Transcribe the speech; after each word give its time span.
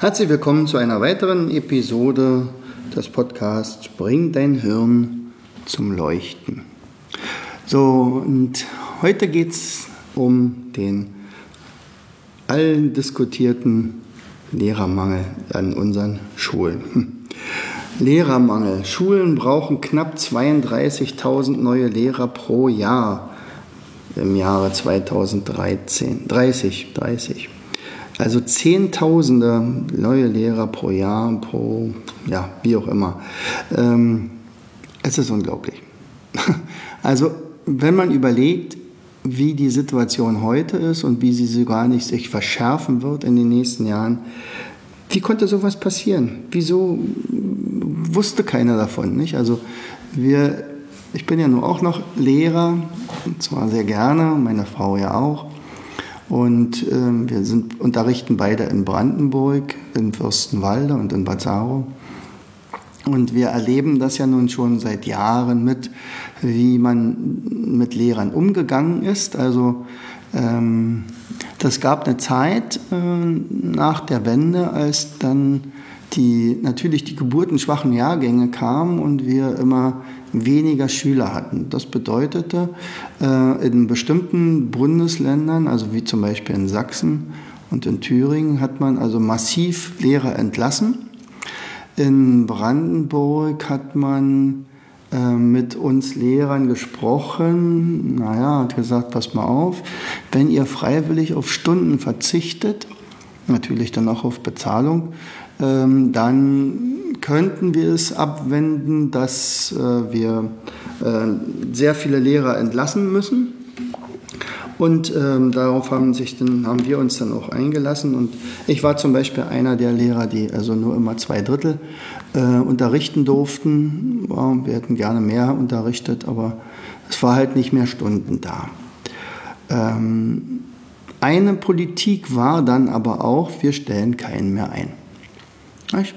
Herzlich 0.00 0.28
willkommen 0.28 0.68
zu 0.68 0.76
einer 0.76 1.00
weiteren 1.00 1.50
Episode 1.50 2.46
des 2.94 3.08
Podcasts 3.08 3.88
Bring 3.88 4.30
dein 4.30 4.54
Hirn 4.54 5.32
zum 5.66 5.90
Leuchten. 5.90 6.62
So, 7.66 8.22
und 8.24 8.64
heute 9.02 9.26
geht 9.26 9.50
es 9.50 9.88
um 10.14 10.72
den 10.76 11.16
allen 12.46 12.92
diskutierten 12.92 14.02
Lehrermangel 14.52 15.24
an 15.52 15.72
unseren 15.74 16.20
Schulen. 16.36 16.84
Hm. 16.92 17.12
Lehrermangel. 17.98 18.84
Schulen 18.84 19.34
brauchen 19.34 19.80
knapp 19.80 20.14
32.000 20.14 21.56
neue 21.56 21.88
Lehrer 21.88 22.28
pro 22.28 22.68
Jahr 22.68 23.30
im 24.14 24.36
Jahre 24.36 24.72
2013. 24.72 26.28
30, 26.28 26.94
30. 26.94 27.48
Also 28.18 28.40
Zehntausende 28.40 29.64
neue 29.96 30.26
Lehrer 30.26 30.66
pro 30.66 30.90
Jahr, 30.90 31.40
pro, 31.40 31.90
ja, 32.26 32.50
wie 32.62 32.76
auch 32.76 32.88
immer. 32.88 33.20
Ähm, 33.76 34.30
es 35.02 35.18
ist 35.18 35.30
unglaublich. 35.30 35.82
Also, 37.00 37.30
wenn 37.64 37.94
man 37.94 38.10
überlegt, 38.10 38.76
wie 39.22 39.54
die 39.54 39.70
Situation 39.70 40.42
heute 40.42 40.76
ist 40.76 41.04
und 41.04 41.22
wie 41.22 41.32
sie 41.32 41.46
sogar 41.46 41.86
nicht 41.86 42.04
sich 42.04 42.28
verschärfen 42.28 43.02
wird 43.02 43.22
in 43.22 43.36
den 43.36 43.48
nächsten 43.48 43.86
Jahren, 43.86 44.18
wie 45.10 45.20
konnte 45.20 45.46
sowas 45.46 45.78
passieren? 45.78 46.40
Wieso 46.50 46.98
wusste 47.30 48.42
keiner 48.42 48.76
davon? 48.76 49.16
Nicht? 49.16 49.36
Also 49.36 49.60
wir, 50.12 50.64
ich 51.14 51.24
bin 51.24 51.38
ja 51.38 51.48
nur 51.48 51.62
auch 51.62 51.82
noch 51.82 52.02
Lehrer, 52.16 52.76
und 53.24 53.42
zwar 53.42 53.68
sehr 53.68 53.84
gerne, 53.84 54.34
meine 54.34 54.66
Frau 54.66 54.96
ja 54.96 55.14
auch. 55.14 55.46
Und 56.28 56.86
äh, 56.86 57.30
wir 57.30 57.44
sind, 57.44 57.80
unterrichten 57.80 58.36
beide 58.36 58.64
in 58.64 58.84
Brandenburg, 58.84 59.74
in 59.94 60.12
Fürstenwalde 60.12 60.94
und 60.94 61.12
in 61.12 61.24
Bazzaro. 61.24 61.86
Und 63.06 63.34
wir 63.34 63.48
erleben 63.48 63.98
das 63.98 64.18
ja 64.18 64.26
nun 64.26 64.48
schon 64.48 64.80
seit 64.80 65.06
Jahren 65.06 65.64
mit, 65.64 65.90
wie 66.42 66.78
man 66.78 67.40
mit 67.76 67.94
Lehrern 67.94 68.30
umgegangen 68.30 69.02
ist. 69.02 69.36
Also 69.36 69.86
ähm, 70.34 71.04
das 71.58 71.80
gab 71.80 72.06
eine 72.06 72.18
Zeit 72.18 72.78
äh, 72.92 72.96
nach 72.96 74.00
der 74.00 74.26
Wende, 74.26 74.70
als 74.70 75.18
dann 75.18 75.72
die, 76.14 76.58
natürlich 76.62 77.04
die 77.04 77.16
geburtenschwachen 77.16 77.92
Jahrgänge 77.92 78.48
kamen 78.50 78.98
und 78.98 79.26
wir 79.26 79.56
immer 79.58 80.02
weniger 80.32 80.88
Schüler 80.88 81.34
hatten. 81.34 81.66
Das 81.70 81.86
bedeutete, 81.86 82.70
äh, 83.20 83.66
in 83.66 83.86
bestimmten 83.86 84.70
Bundesländern, 84.70 85.68
also 85.68 85.92
wie 85.92 86.04
zum 86.04 86.20
Beispiel 86.20 86.54
in 86.54 86.68
Sachsen 86.68 87.28
und 87.70 87.86
in 87.86 88.00
Thüringen, 88.00 88.60
hat 88.60 88.80
man 88.80 88.98
also 88.98 89.20
massiv 89.20 90.00
Lehrer 90.00 90.38
entlassen. 90.38 91.08
In 91.96 92.46
Brandenburg 92.46 93.68
hat 93.68 93.96
man 93.96 94.66
äh, 95.10 95.32
mit 95.32 95.74
uns 95.74 96.14
Lehrern 96.14 96.68
gesprochen. 96.68 98.16
Naja, 98.16 98.60
hat 98.60 98.76
gesagt, 98.76 99.10
pass 99.10 99.34
mal 99.34 99.44
auf, 99.44 99.82
wenn 100.32 100.50
ihr 100.50 100.66
freiwillig 100.66 101.34
auf 101.34 101.50
Stunden 101.50 101.98
verzichtet, 101.98 102.86
natürlich 103.46 103.90
dann 103.90 104.06
auch 104.08 104.24
auf 104.24 104.40
Bezahlung, 104.40 105.14
ähm, 105.60 106.12
dann 106.12 106.78
könnten 107.20 107.74
wir 107.74 107.92
es 107.92 108.12
abwenden, 108.12 109.10
dass 109.10 109.72
äh, 109.72 110.12
wir 110.12 110.50
äh, 111.04 111.72
sehr 111.72 111.94
viele 111.94 112.18
Lehrer 112.18 112.58
entlassen 112.58 113.12
müssen. 113.12 113.54
Und 114.78 115.12
ähm, 115.16 115.50
darauf 115.50 115.90
haben, 115.90 116.14
sich 116.14 116.38
dann, 116.38 116.64
haben 116.64 116.86
wir 116.86 116.98
uns 116.98 117.18
dann 117.18 117.32
auch 117.32 117.48
eingelassen. 117.48 118.14
Und 118.14 118.32
ich 118.68 118.84
war 118.84 118.96
zum 118.96 119.12
Beispiel 119.12 119.42
einer 119.42 119.74
der 119.74 119.92
Lehrer, 119.92 120.28
die 120.28 120.52
also 120.52 120.76
nur 120.76 120.94
immer 120.94 121.16
zwei 121.16 121.42
Drittel 121.42 121.80
äh, 122.34 122.60
unterrichten 122.60 123.24
durften. 123.24 124.28
Wir 124.64 124.74
hätten 124.74 124.94
gerne 124.94 125.20
mehr 125.20 125.52
unterrichtet, 125.52 126.28
aber 126.28 126.58
es 127.10 127.20
war 127.24 127.34
halt 127.34 127.56
nicht 127.56 127.72
mehr 127.72 127.86
Stunden 127.86 128.40
da. 128.40 128.68
Ähm, 129.68 130.60
eine 131.20 131.54
Politik 131.54 132.36
war 132.36 132.62
dann 132.62 132.88
aber 132.88 133.24
auch, 133.24 133.50
wir 133.60 133.72
stellen 133.72 134.16
keinen 134.16 134.54
mehr 134.54 134.70
ein. 134.70 134.92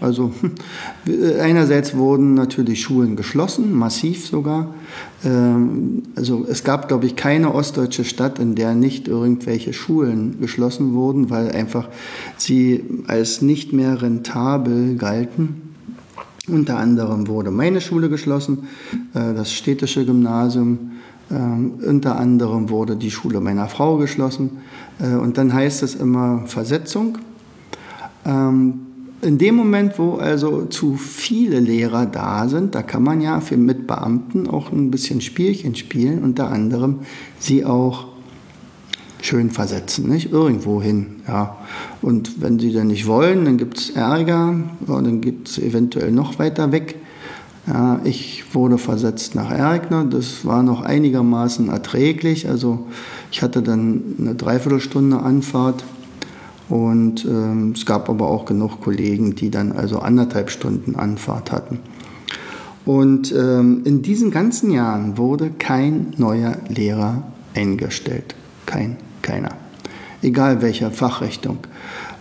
Also 0.02 0.34
einerseits 1.40 1.96
wurden 1.96 2.34
natürlich 2.34 2.82
Schulen 2.82 3.16
geschlossen, 3.16 3.72
massiv 3.74 4.28
sogar. 4.28 4.74
Ähm, 5.24 6.04
also 6.16 6.46
es 6.50 6.64
gab, 6.64 6.90
glaube 6.90 7.06
ich, 7.06 7.16
keine 7.16 7.54
ostdeutsche 7.54 8.04
Stadt, 8.04 8.40
in 8.40 8.56
der 8.56 8.76
nicht 8.76 9.08
irgendwelche 9.08 9.72
Schulen 9.72 10.40
geschlossen 10.42 10.94
wurden, 10.94 11.30
weil 11.30 11.52
einfach 11.52 11.88
sie 12.38 12.84
als 13.08 13.42
nicht 13.42 13.72
mehr 13.72 14.02
rentabel 14.02 14.96
galten. 14.96 15.62
Unter 16.48 16.78
anderem 16.78 17.28
wurde 17.28 17.52
meine 17.52 17.80
Schule 17.80 18.10
geschlossen, 18.10 18.68
äh, 19.14 19.34
das 19.34 19.54
städtische 19.54 20.06
Gymnasium. 20.06 20.92
Ähm, 21.32 21.76
unter 21.88 22.20
anderem 22.20 22.70
wurde 22.70 22.98
die 22.98 23.12
Schule 23.12 23.40
meiner 23.40 23.70
Frau 23.70 23.96
geschlossen. 23.98 24.58
Äh, 25.00 25.16
und 25.16 25.38
dann 25.38 25.54
heißt 25.54 25.82
es 25.84 25.96
immer 25.96 26.44
Versetzung. 26.48 27.20
In 29.22 29.38
dem 29.38 29.56
Moment, 29.56 30.00
wo 30.00 30.16
also 30.16 30.66
zu 30.66 30.96
viele 30.96 31.60
Lehrer 31.60 32.08
da 32.08 32.48
sind, 32.48 32.74
da 32.74 32.82
kann 32.82 33.04
man 33.04 33.22
ja 33.22 33.40
für 33.40 33.56
mit 33.56 33.86
Beamten 33.86 34.48
auch 34.48 34.72
ein 34.72 34.90
bisschen 34.90 35.22
Spielchen 35.22 35.76
spielen, 35.76 36.24
unter 36.24 36.50
anderem 36.50 37.00
sie 37.38 37.64
auch 37.64 38.08
schön 39.22 39.52
versetzen, 39.52 40.10
nicht? 40.10 40.32
Irgendwo 40.32 40.82
hin, 40.82 41.18
ja. 41.28 41.58
Und 42.02 42.42
wenn 42.42 42.58
sie 42.58 42.74
dann 42.74 42.88
nicht 42.88 43.06
wollen, 43.06 43.46
dann 43.46 43.58
gibt 43.58 43.78
es 43.78 43.90
Ärger, 43.92 44.56
ja, 44.88 45.02
dann 45.02 45.22
gibt 45.22 45.50
es 45.50 45.60
eventuell 45.60 46.12
noch 46.12 46.40
weiter 46.40 46.72
weg. 46.72 46.96
Ja, 47.68 48.02
ich 48.04 48.56
wurde 48.56 48.80
versetzt 48.80 49.36
nach 49.36 49.52
Erkner, 49.52 50.04
das 50.04 50.46
war 50.46 50.64
noch 50.64 50.82
einigermaßen 50.82 51.70
erträglich, 51.70 52.50
also 52.50 52.88
ich 53.32 53.44
hatte 53.44 53.62
dann 53.62 54.02
eine 54.18 54.34
Dreiviertelstunde 54.34 55.20
Anfahrt 55.20 55.84
und 56.72 57.26
ähm, 57.26 57.74
es 57.76 57.86
gab 57.86 58.10
aber 58.10 58.30
auch 58.30 58.46
genug 58.46 58.80
Kollegen, 58.80 59.36
die 59.36 59.52
dann 59.52 59.74
also 59.74 60.00
anderthalb 60.00 60.50
Stunden 60.50 60.96
Anfahrt 60.96 61.52
hatten. 61.52 61.80
Und 62.86 63.34
ähm, 63.34 63.82
in 63.84 64.02
diesen 64.02 64.32
ganzen 64.32 64.72
Jahren 64.72 65.18
wurde 65.18 65.50
kein 65.50 66.14
neuer 66.16 66.56
Lehrer 66.70 67.24
eingestellt. 67.54 68.36
Kein, 68.66 68.96
keiner. 69.22 69.50
Egal 70.22 70.62
welcher 70.62 70.92
Fachrichtung. 70.92 71.58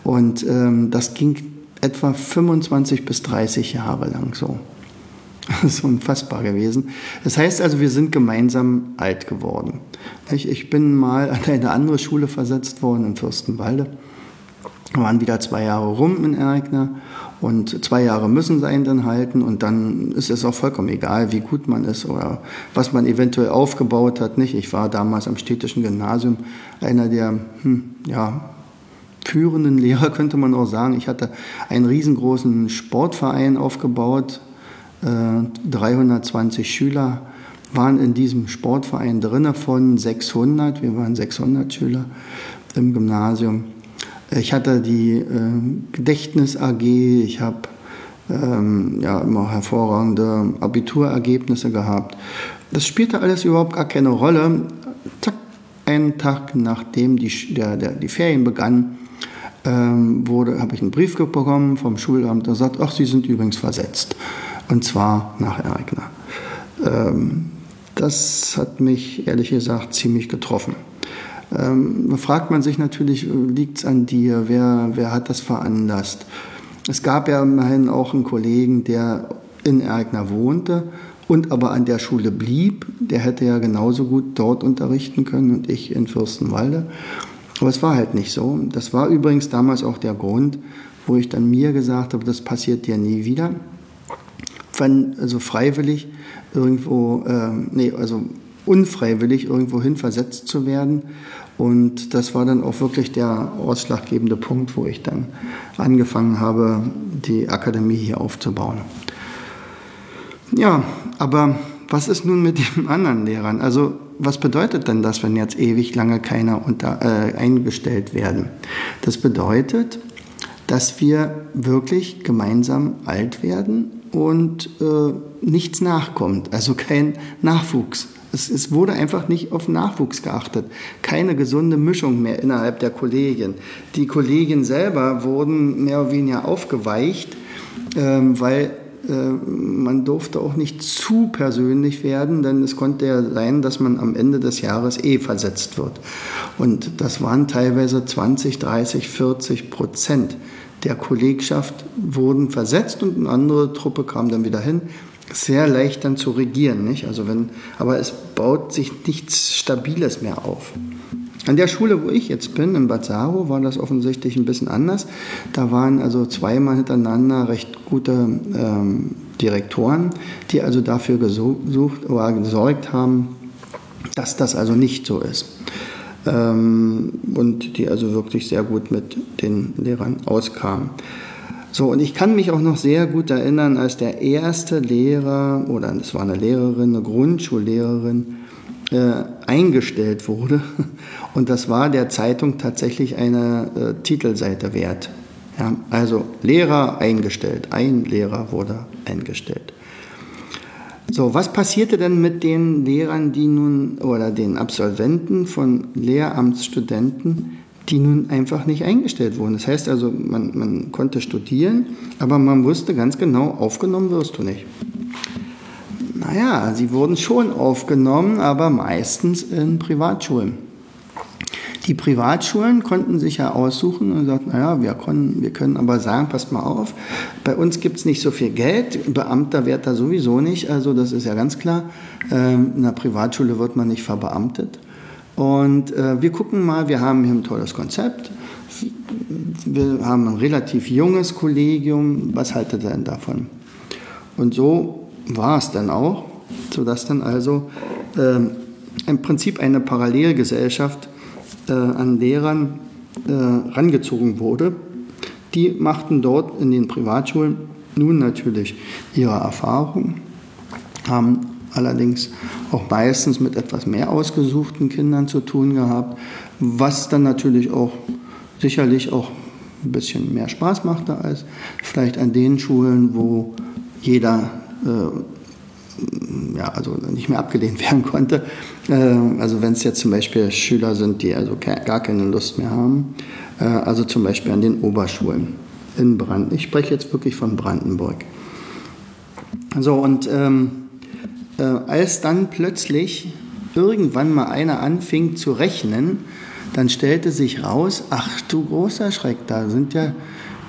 Und 0.02 0.44
ähm, 0.44 0.90
das 0.90 1.14
ging 1.14 1.36
etwa 1.80 2.12
25 2.12 3.04
bis 3.04 3.22
30 3.22 3.74
Jahre 3.74 4.10
lang 4.10 4.34
so. 4.34 4.58
Das 5.62 5.74
ist 5.74 5.84
unfassbar 5.84 6.42
gewesen. 6.42 6.88
Das 7.22 7.38
heißt 7.38 7.60
also, 7.60 7.78
wir 7.78 7.88
sind 7.88 8.10
gemeinsam 8.10 8.94
alt 8.96 9.28
geworden. 9.28 9.78
Ich, 10.32 10.48
ich 10.48 10.70
bin 10.70 10.96
mal 10.96 11.30
an 11.30 11.38
eine 11.46 11.70
andere 11.70 12.00
Schule 12.00 12.26
versetzt 12.26 12.82
worden 12.82 13.06
in 13.06 13.16
Fürstenwalde 13.16 13.86
waren 14.94 15.20
wieder 15.20 15.38
zwei 15.40 15.64
Jahre 15.64 15.86
rum 15.86 16.24
in 16.24 16.34
Erkner 16.34 16.88
und 17.40 17.84
zwei 17.84 18.02
Jahre 18.02 18.28
müssen 18.28 18.60
sein 18.60 18.84
dann 18.84 19.04
halten 19.04 19.40
und 19.40 19.62
dann 19.62 20.12
ist 20.12 20.30
es 20.30 20.44
auch 20.44 20.54
vollkommen 20.54 20.88
egal, 20.88 21.32
wie 21.32 21.40
gut 21.40 21.68
man 21.68 21.84
ist 21.84 22.06
oder 22.06 22.42
was 22.74 22.92
man 22.92 23.06
eventuell 23.06 23.50
aufgebaut 23.50 24.20
hat. 24.20 24.36
Nicht? 24.36 24.54
Ich 24.54 24.72
war 24.72 24.88
damals 24.88 25.28
am 25.28 25.36
städtischen 25.36 25.82
Gymnasium 25.82 26.36
einer 26.80 27.08
der 27.08 27.38
hm, 27.62 27.94
ja, 28.06 28.50
führenden 29.24 29.78
Lehrer, 29.78 30.10
könnte 30.14 30.36
man 30.36 30.54
auch 30.54 30.66
sagen. 30.66 30.94
Ich 30.96 31.08
hatte 31.08 31.30
einen 31.68 31.86
riesengroßen 31.86 32.68
Sportverein 32.68 33.56
aufgebaut, 33.56 34.40
äh, 35.02 35.68
320 35.70 36.68
Schüler 36.68 37.22
waren 37.72 38.00
in 38.00 38.14
diesem 38.14 38.48
Sportverein 38.48 39.20
drin 39.20 39.54
von 39.54 39.96
600, 39.96 40.82
wir 40.82 40.96
waren 40.96 41.14
600 41.14 41.72
Schüler 41.72 42.04
im 42.74 42.92
Gymnasium. 42.92 43.64
Ich 44.30 44.52
hatte 44.52 44.80
die 44.80 45.18
äh, 45.18 45.26
Gedächtnis 45.92 46.56
AG, 46.56 46.82
ich 46.82 47.40
habe 47.40 47.62
ähm, 48.28 49.00
ja 49.00 49.20
immer 49.20 49.50
hervorragende 49.50 50.54
Abiturergebnisse 50.60 51.70
gehabt. 51.70 52.16
Das 52.70 52.86
spielte 52.86 53.20
alles 53.20 53.44
überhaupt 53.44 53.72
gar 53.72 53.88
keine 53.88 54.10
Rolle. 54.10 54.68
Zack, 55.20 55.34
einen 55.84 56.18
Tag 56.18 56.54
nachdem 56.54 57.18
die, 57.18 57.54
der, 57.54 57.76
der, 57.76 57.92
die 57.92 58.08
Ferien 58.08 58.44
begannen, 58.44 58.98
ähm, 59.64 60.24
habe 60.28 60.74
ich 60.74 60.80
einen 60.80 60.92
Brief 60.92 61.16
bekommen 61.16 61.76
vom 61.76 61.98
Schulamt, 61.98 62.46
der 62.46 62.54
sagt, 62.54 62.80
ach, 62.80 62.92
Sie 62.92 63.06
sind 63.06 63.26
übrigens 63.26 63.56
versetzt. 63.56 64.14
Und 64.68 64.84
zwar 64.84 65.34
nach 65.40 65.58
Erkner. 65.58 66.04
Ähm, 66.84 67.50
das 67.96 68.56
hat 68.56 68.80
mich 68.80 69.26
ehrlich 69.26 69.50
gesagt 69.50 69.92
ziemlich 69.92 70.28
getroffen. 70.28 70.76
Ähm, 71.56 72.16
fragt 72.16 72.50
man 72.50 72.62
sich 72.62 72.78
natürlich, 72.78 73.26
liegt 73.26 73.78
es 73.78 73.84
an 73.84 74.06
dir? 74.06 74.44
Wer, 74.46 74.90
wer 74.94 75.12
hat 75.12 75.28
das 75.28 75.40
veranlasst? 75.40 76.26
Es 76.88 77.02
gab 77.02 77.28
ja 77.28 77.42
immerhin 77.42 77.88
auch 77.88 78.14
einen 78.14 78.24
Kollegen, 78.24 78.84
der 78.84 79.28
in 79.64 79.80
Erkner 79.80 80.30
wohnte 80.30 80.84
und 81.28 81.52
aber 81.52 81.70
an 81.72 81.84
der 81.84 81.98
Schule 81.98 82.30
blieb. 82.30 82.86
Der 82.98 83.18
hätte 83.18 83.44
ja 83.44 83.58
genauso 83.58 84.06
gut 84.06 84.38
dort 84.38 84.64
unterrichten 84.64 85.24
können 85.24 85.50
und 85.50 85.70
ich 85.70 85.94
in 85.94 86.06
Fürstenwalde. 86.06 86.86
Aber 87.60 87.68
es 87.68 87.82
war 87.82 87.94
halt 87.94 88.14
nicht 88.14 88.32
so. 88.32 88.58
Das 88.72 88.92
war 88.94 89.08
übrigens 89.08 89.50
damals 89.50 89.84
auch 89.84 89.98
der 89.98 90.14
Grund, 90.14 90.58
wo 91.06 91.16
ich 91.16 91.28
dann 91.28 91.50
mir 91.50 91.72
gesagt 91.72 92.14
habe, 92.14 92.24
das 92.24 92.40
passiert 92.40 92.86
dir 92.86 92.96
nie 92.96 93.24
wieder. 93.24 93.54
Wenn 94.78 95.16
also 95.20 95.38
freiwillig 95.38 96.08
irgendwo, 96.54 97.22
äh, 97.26 97.50
nee, 97.70 97.92
also 97.92 98.22
unfreiwillig 98.66 99.46
irgendwo 99.46 99.82
hin 99.82 99.96
versetzt 99.96 100.48
zu 100.48 100.66
werden. 100.66 101.02
Und 101.58 102.14
das 102.14 102.34
war 102.34 102.44
dann 102.44 102.62
auch 102.62 102.80
wirklich 102.80 103.12
der 103.12 103.52
ausschlaggebende 103.58 104.36
Punkt, 104.36 104.76
wo 104.76 104.86
ich 104.86 105.02
dann 105.02 105.26
angefangen 105.76 106.40
habe, 106.40 106.82
die 107.26 107.48
Akademie 107.48 107.96
hier 107.96 108.20
aufzubauen. 108.20 108.78
Ja, 110.56 110.82
aber 111.18 111.58
was 111.88 112.08
ist 112.08 112.24
nun 112.24 112.42
mit 112.42 112.58
den 112.76 112.88
anderen 112.88 113.26
Lehrern? 113.26 113.60
Also 113.60 113.94
was 114.18 114.38
bedeutet 114.38 114.86
denn 114.86 115.02
das, 115.02 115.22
wenn 115.22 115.34
jetzt 115.36 115.58
ewig 115.58 115.94
lange 115.94 116.20
keiner 116.20 116.66
unter, 116.66 117.00
äh, 117.02 117.34
eingestellt 117.36 118.14
werden? 118.14 118.50
Das 119.02 119.16
bedeutet, 119.18 119.98
dass 120.66 121.00
wir 121.00 121.46
wirklich 121.54 122.22
gemeinsam 122.22 122.94
alt 123.06 123.42
werden 123.42 123.90
und 124.12 124.68
äh, 124.80 125.12
nichts 125.40 125.80
nachkommt, 125.80 126.52
also 126.52 126.74
kein 126.74 127.14
Nachwuchs. 127.42 128.08
Es, 128.32 128.48
es, 128.48 128.70
wurde 128.70 128.92
einfach 128.92 129.28
nicht 129.28 129.52
auf 129.52 129.68
Nachwuchs 129.68 130.22
geachtet. 130.22 130.66
Keine 131.02 131.34
gesunde 131.34 131.76
Mischung 131.76 132.22
mehr 132.22 132.42
innerhalb 132.42 132.78
der 132.80 132.90
Kollegien. 132.90 133.54
Die 133.96 134.06
Kollegien 134.06 134.64
selber 134.64 135.24
wurden 135.24 135.84
mehr 135.84 136.02
oder 136.02 136.12
weniger 136.12 136.44
aufgeweicht, 136.46 137.36
ähm, 137.96 138.38
weil 138.38 138.70
äh, 139.08 139.12
man 139.12 140.04
durfte 140.04 140.40
auch 140.40 140.54
nicht 140.54 140.82
zu 140.82 141.28
persönlich 141.28 142.04
werden, 142.04 142.42
denn 142.42 142.62
es 142.62 142.76
konnte 142.76 143.06
ja 143.06 143.22
sein, 143.22 143.62
dass 143.62 143.80
man 143.80 143.98
am 143.98 144.14
Ende 144.14 144.38
des 144.38 144.60
Jahres 144.60 145.02
eh 145.02 145.18
versetzt 145.18 145.78
wird. 145.78 146.00
Und 146.58 147.00
das 147.00 147.22
waren 147.22 147.48
teilweise 147.48 148.04
20, 148.04 148.58
30, 148.58 149.08
40 149.08 149.70
Prozent 149.70 150.36
der 150.84 150.94
Kollegschaft 150.94 151.74
wurden 151.96 152.50
versetzt 152.50 153.02
und 153.02 153.16
eine 153.16 153.28
andere 153.28 153.72
Truppe 153.72 154.04
kam 154.04 154.28
dann 154.28 154.44
wieder 154.44 154.60
hin. 154.60 154.82
Sehr 155.32 155.68
leicht 155.68 156.04
dann 156.04 156.16
zu 156.16 156.32
regieren, 156.32 156.84
nicht? 156.84 157.06
Also 157.06 157.28
wenn, 157.28 157.50
aber 157.78 157.98
es 157.98 158.10
baut 158.10 158.72
sich 158.72 159.06
nichts 159.06 159.54
Stabiles 159.54 160.22
mehr 160.22 160.44
auf. 160.44 160.72
An 161.46 161.56
der 161.56 161.68
Schule, 161.68 162.02
wo 162.02 162.10
ich 162.10 162.28
jetzt 162.28 162.54
bin, 162.54 162.74
in 162.74 162.86
Bad 162.86 163.04
Saro, 163.04 163.48
war 163.48 163.60
das 163.60 163.78
offensichtlich 163.78 164.36
ein 164.36 164.44
bisschen 164.44 164.68
anders. 164.68 165.06
Da 165.52 165.70
waren 165.70 166.00
also 166.00 166.26
zweimal 166.26 166.76
hintereinander 166.76 167.48
recht 167.48 167.86
gute 167.86 168.12
ähm, 168.12 169.16
Direktoren, 169.40 170.10
die 170.50 170.60
also 170.60 170.80
dafür 170.80 171.18
gesucht 171.18 172.08
oder 172.08 172.32
gesorgt 172.32 172.92
haben, 172.92 173.36
dass 174.14 174.36
das 174.36 174.54
also 174.54 174.74
nicht 174.74 175.06
so 175.06 175.20
ist. 175.20 175.46
Ähm, 176.26 177.14
und 177.34 177.78
die 177.78 177.88
also 177.88 178.12
wirklich 178.12 178.46
sehr 178.48 178.62
gut 178.62 178.90
mit 178.90 179.16
den 179.40 179.72
Lehrern 179.78 180.18
auskamen. 180.26 180.90
So, 181.72 181.88
und 181.90 182.00
ich 182.00 182.14
kann 182.14 182.34
mich 182.34 182.50
auch 182.50 182.60
noch 182.60 182.76
sehr 182.76 183.06
gut 183.06 183.30
erinnern, 183.30 183.76
als 183.76 183.96
der 183.96 184.20
erste 184.20 184.80
Lehrer, 184.80 185.66
oder 185.68 185.94
es 186.00 186.14
war 186.14 186.22
eine 186.22 186.34
Lehrerin, 186.34 186.94
eine 186.94 187.02
Grundschullehrerin, 187.02 188.38
äh, 188.90 189.22
eingestellt 189.46 190.26
wurde. 190.26 190.62
Und 191.34 191.48
das 191.48 191.68
war 191.68 191.90
der 191.90 192.08
Zeitung 192.08 192.58
tatsächlich 192.58 193.16
eine 193.16 193.70
äh, 193.76 194.02
Titelseite 194.02 194.74
wert. 194.74 195.10
Ja, 195.60 195.76
also 195.90 196.24
Lehrer 196.42 196.98
eingestellt, 196.98 197.68
ein 197.70 198.04
Lehrer 198.04 198.50
wurde 198.50 198.86
eingestellt. 199.04 199.72
So, 201.12 201.34
was 201.34 201.52
passierte 201.52 201.98
denn 201.98 202.20
mit 202.20 202.42
den 202.42 202.84
Lehrern, 202.84 203.32
die 203.32 203.46
nun 203.46 203.98
oder 203.98 204.30
den 204.30 204.56
Absolventen 204.56 205.46
von 205.46 205.88
Lehramtsstudenten, 205.94 207.58
die 207.90 207.98
nun 207.98 208.30
einfach 208.30 208.66
nicht 208.66 208.84
eingestellt 208.84 209.38
wurden? 209.38 209.54
Das 209.54 209.66
heißt 209.66 209.88
also, 209.88 210.10
man, 210.10 210.52
man 210.56 210.92
konnte 210.92 211.20
studieren, 211.20 211.86
aber 212.18 212.38
man 212.38 212.64
wusste 212.64 212.94
ganz 212.94 213.18
genau, 213.18 213.50
aufgenommen 213.50 214.10
wirst 214.10 214.38
du 214.38 214.42
nicht. 214.42 214.66
Naja, 216.14 216.72
sie 216.74 216.92
wurden 216.92 217.16
schon 217.16 217.52
aufgenommen, 217.52 218.40
aber 218.40 218.70
meistens 218.70 219.42
in 219.42 219.78
Privatschulen. 219.78 220.70
Die 221.86 221.94
Privatschulen 221.94 222.82
konnten 222.82 223.18
sich 223.18 223.38
ja 223.38 223.52
aussuchen 223.52 224.12
und 224.12 224.26
sagten, 224.26 224.50
naja, 224.50 224.80
wir 224.82 224.94
können, 224.94 225.38
wir 225.40 225.50
können 225.50 225.76
aber 225.76 225.98
sagen, 225.98 226.28
passt 226.28 226.52
mal 226.52 226.60
auf, 226.60 226.94
bei 227.42 227.56
uns 227.56 227.80
gibt 227.80 227.96
es 227.96 228.04
nicht 228.04 228.20
so 228.20 228.30
viel 228.30 228.50
Geld, 228.50 229.12
Beamter 229.12 229.66
wird 229.66 229.86
da 229.86 229.94
sowieso 229.94 230.40
nicht, 230.40 230.70
also 230.70 230.92
das 230.92 231.12
ist 231.12 231.24
ja 231.24 231.34
ganz 231.34 231.58
klar. 231.58 231.84
Ähm, 232.30 232.74
in 232.76 232.84
einer 232.84 232.92
Privatschule 232.92 233.58
wird 233.58 233.76
man 233.76 233.88
nicht 233.88 234.02
verbeamtet. 234.02 234.78
Und 235.40 235.96
äh, 235.96 236.20
wir 236.20 236.32
gucken 236.32 236.66
mal, 236.66 236.86
wir 236.88 237.00
haben 237.00 237.24
hier 237.24 237.32
ein 237.32 237.42
tolles 237.42 237.72
Konzept, 237.72 238.30
wir 239.64 240.04
haben 240.04 240.28
ein 240.28 240.36
relativ 240.36 240.90
junges 240.90 241.34
Kollegium, 241.34 242.32
was 242.34 242.54
haltet 242.54 242.82
ihr 242.82 242.90
denn 242.90 243.04
davon? 243.04 243.46
Und 244.36 244.52
so 244.52 245.08
war 245.28 245.56
es 245.56 245.70
dann 245.70 245.88
auch, 245.88 246.26
sodass 246.74 247.06
dann 247.06 247.22
also 247.22 247.70
ähm, 248.18 248.50
im 249.06 249.22
Prinzip 249.22 249.60
eine 249.60 249.80
Parallelgesellschaft 249.80 251.08
äh, 251.70 251.72
an 251.72 252.20
Lehrern 252.20 252.78
äh, 253.26 253.32
rangezogen 253.32 254.40
wurde. 254.40 254.74
Die 255.54 255.70
machten 255.70 256.20
dort 256.20 256.60
in 256.60 256.70
den 256.70 256.86
Privatschulen 256.86 257.56
nun 257.96 258.18
natürlich 258.18 258.74
ihre 259.14 259.38
Erfahrungen, 259.38 260.20
haben 261.08 261.40
allerdings 261.72 262.28
auch 262.70 262.90
meistens 262.90 263.40
mit 263.40 263.56
etwas 263.56 263.86
mehr 263.86 264.10
ausgesuchten 264.10 264.88
Kindern 264.88 265.28
zu 265.28 265.40
tun 265.40 265.74
gehabt, 265.74 266.18
was 266.58 267.08
dann 267.08 267.22
natürlich 267.22 267.70
auch 267.70 267.92
sicherlich 268.58 269.12
auch 269.12 269.30
ein 269.84 269.92
bisschen 269.92 270.34
mehr 270.34 270.48
Spaß 270.48 270.84
machte 270.84 271.16
als 271.18 271.44
vielleicht 271.82 272.18
an 272.18 272.32
den 272.32 272.58
Schulen, 272.58 273.14
wo 273.14 273.54
jeder 274.02 274.50
äh, 274.84 276.56
ja, 276.56 276.68
also 276.68 276.96
nicht 277.10 277.28
mehr 277.28 277.38
abgelehnt 277.38 277.80
werden 277.90 278.02
konnte. 278.02 278.44
Äh, 278.88 278.94
also 278.94 279.62
wenn 279.62 279.72
es 279.72 279.82
jetzt 279.82 280.00
zum 280.00 280.10
Beispiel 280.10 280.50
Schüler 280.50 280.94
sind, 280.94 281.22
die 281.22 281.34
also 281.34 281.56
gar 281.56 282.00
keine 282.00 282.24
Lust 282.24 282.58
mehr 282.58 282.70
haben, 282.70 283.14
äh, 283.58 283.64
also 283.64 284.04
zum 284.04 284.24
Beispiel 284.24 284.52
an 284.52 284.60
den 284.60 284.80
Oberschulen 284.80 285.54
in 285.96 286.18
Brandenburg. 286.18 286.58
Ich 286.58 286.62
spreche 286.62 286.94
jetzt 286.94 287.12
wirklich 287.12 287.36
von 287.36 287.56
Brandenburg. 287.56 288.16
So, 289.78 289.94
und 289.94 290.28
ähm, 290.32 290.79
äh, 291.60 291.62
als 291.62 292.22
dann 292.22 292.50
plötzlich 292.50 293.32
irgendwann 293.74 294.32
mal 294.32 294.46
einer 294.46 294.80
anfing 294.80 295.36
zu 295.36 295.52
rechnen, 295.52 296.24
dann 296.72 296.88
stellte 296.88 297.30
sich 297.30 297.62
raus, 297.62 298.04
ach 298.10 298.40
du 298.48 298.64
großer 298.64 299.12
Schreck, 299.12 299.46
da 299.46 299.68
sind 299.68 299.94
ja 299.94 300.12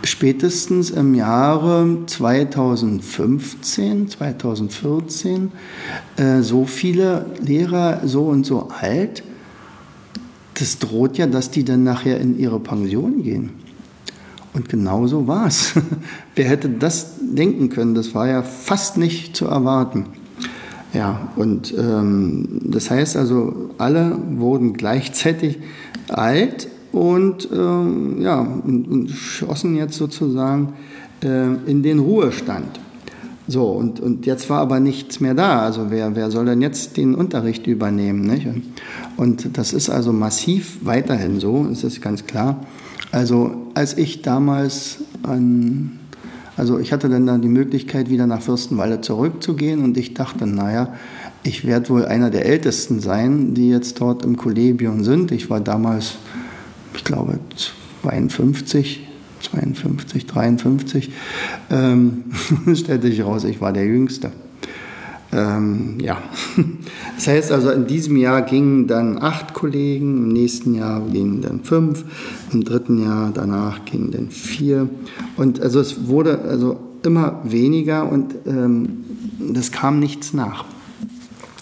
spätestens 0.03 0.89
im 0.89 1.15
Jahre 1.15 1.99
2015, 2.07 4.09
2014 4.09 5.51
äh, 6.17 6.41
so 6.41 6.65
viele 6.65 7.27
Lehrer 7.41 8.01
so 8.05 8.25
und 8.25 8.45
so 8.45 8.67
alt, 8.81 9.23
das 10.55 10.79
droht 10.79 11.17
ja, 11.17 11.27
dass 11.27 11.51
die 11.51 11.63
dann 11.63 11.83
nachher 11.83 12.19
in 12.19 12.37
ihre 12.37 12.59
Pension 12.59 13.23
gehen. 13.23 13.51
Und 14.53 14.67
genau 14.67 15.07
so 15.07 15.27
war 15.27 15.47
es. 15.47 15.73
Wer 16.35 16.49
hätte 16.49 16.69
das 16.69 17.13
denken 17.21 17.69
können? 17.69 17.95
Das 17.95 18.13
war 18.13 18.27
ja 18.27 18.43
fast 18.43 18.97
nicht 18.97 19.33
zu 19.35 19.45
erwarten. 19.45 20.07
Ja, 20.93 21.29
und 21.37 21.73
ähm, 21.77 22.59
das 22.65 22.89
heißt 22.89 23.15
also, 23.15 23.69
alle 23.77 24.17
wurden 24.35 24.73
gleichzeitig 24.73 25.59
alt 26.09 26.67
und 26.91 27.49
äh, 27.49 28.21
ja, 28.21 28.41
und, 28.41 28.87
und, 28.87 29.09
schossen 29.09 29.75
jetzt 29.77 29.95
sozusagen 29.95 30.73
äh, 31.23 31.53
in 31.65 31.81
den 31.83 31.99
Ruhestand. 31.99 32.79
So, 33.47 33.67
und, 33.67 33.99
und 33.99 34.25
jetzt 34.25 34.49
war 34.49 34.59
aber 34.59 34.79
nichts 34.79 35.19
mehr 35.19 35.33
da. 35.33 35.61
Also 35.61 35.89
wer, 35.89 36.15
wer 36.15 36.29
soll 36.29 36.45
denn 36.45 36.61
jetzt 36.61 36.97
den 36.97 37.15
Unterricht 37.15 37.67
übernehmen? 37.67 38.21
Nicht? 38.21 38.47
Und 39.17 39.57
das 39.57 39.73
ist 39.73 39.89
also 39.89 40.13
massiv 40.13 40.79
weiterhin 40.83 41.39
so, 41.39 41.67
ist 41.71 41.83
es 41.83 42.01
ganz 42.01 42.25
klar. 42.25 42.65
Also 43.11 43.67
als 43.73 43.97
ich 43.97 44.21
damals 44.21 44.99
an, 45.23 45.99
also 46.61 46.77
ich 46.77 46.93
hatte 46.93 47.09
dann, 47.09 47.41
die 47.41 47.47
Möglichkeit, 47.47 48.09
wieder 48.11 48.27
nach 48.27 48.41
Fürstenwalde 48.41 49.01
zurückzugehen 49.01 49.83
und 49.83 49.97
ich 49.97 50.13
dachte, 50.13 50.45
naja, 50.45 50.93
ich 51.43 51.65
werde 51.65 51.89
wohl 51.89 52.05
einer 52.05 52.29
der 52.29 52.45
Ältesten 52.45 52.99
sein, 52.99 53.55
die 53.55 53.69
jetzt 53.69 53.99
dort 53.99 54.23
im 54.23 54.37
Kollegium 54.37 55.03
sind. 55.03 55.31
Ich 55.31 55.49
war 55.49 55.59
damals 55.59 56.17
ich 56.93 57.03
glaube, 57.03 57.39
52, 58.03 59.07
52, 59.41 60.25
53, 60.25 61.11
ähm, 61.69 62.25
stellte 62.75 63.07
sich 63.07 63.23
raus, 63.23 63.43
ich 63.43 63.61
war 63.61 63.73
der 63.73 63.85
Jüngste. 63.85 64.31
Ähm, 65.33 65.97
ja, 66.01 66.17
das 67.15 67.27
heißt 67.27 67.51
also, 67.51 67.71
in 67.71 67.87
diesem 67.87 68.17
Jahr 68.17 68.41
gingen 68.41 68.87
dann 68.87 69.17
acht 69.17 69.53
Kollegen, 69.53 70.17
im 70.17 70.27
nächsten 70.29 70.73
Jahr 70.73 71.01
gingen 71.01 71.41
dann 71.41 71.63
fünf, 71.63 72.03
im 72.51 72.63
dritten 72.63 73.01
Jahr 73.01 73.31
danach 73.33 73.85
gingen 73.85 74.11
dann 74.11 74.29
vier. 74.29 74.89
Und 75.37 75.61
also 75.61 75.79
es 75.79 76.07
wurde 76.07 76.41
also 76.41 76.79
immer 77.03 77.41
weniger 77.43 78.11
und 78.11 78.35
ähm, 78.45 79.03
das 79.53 79.71
kam 79.71 79.99
nichts 79.99 80.33
nach. 80.33 80.65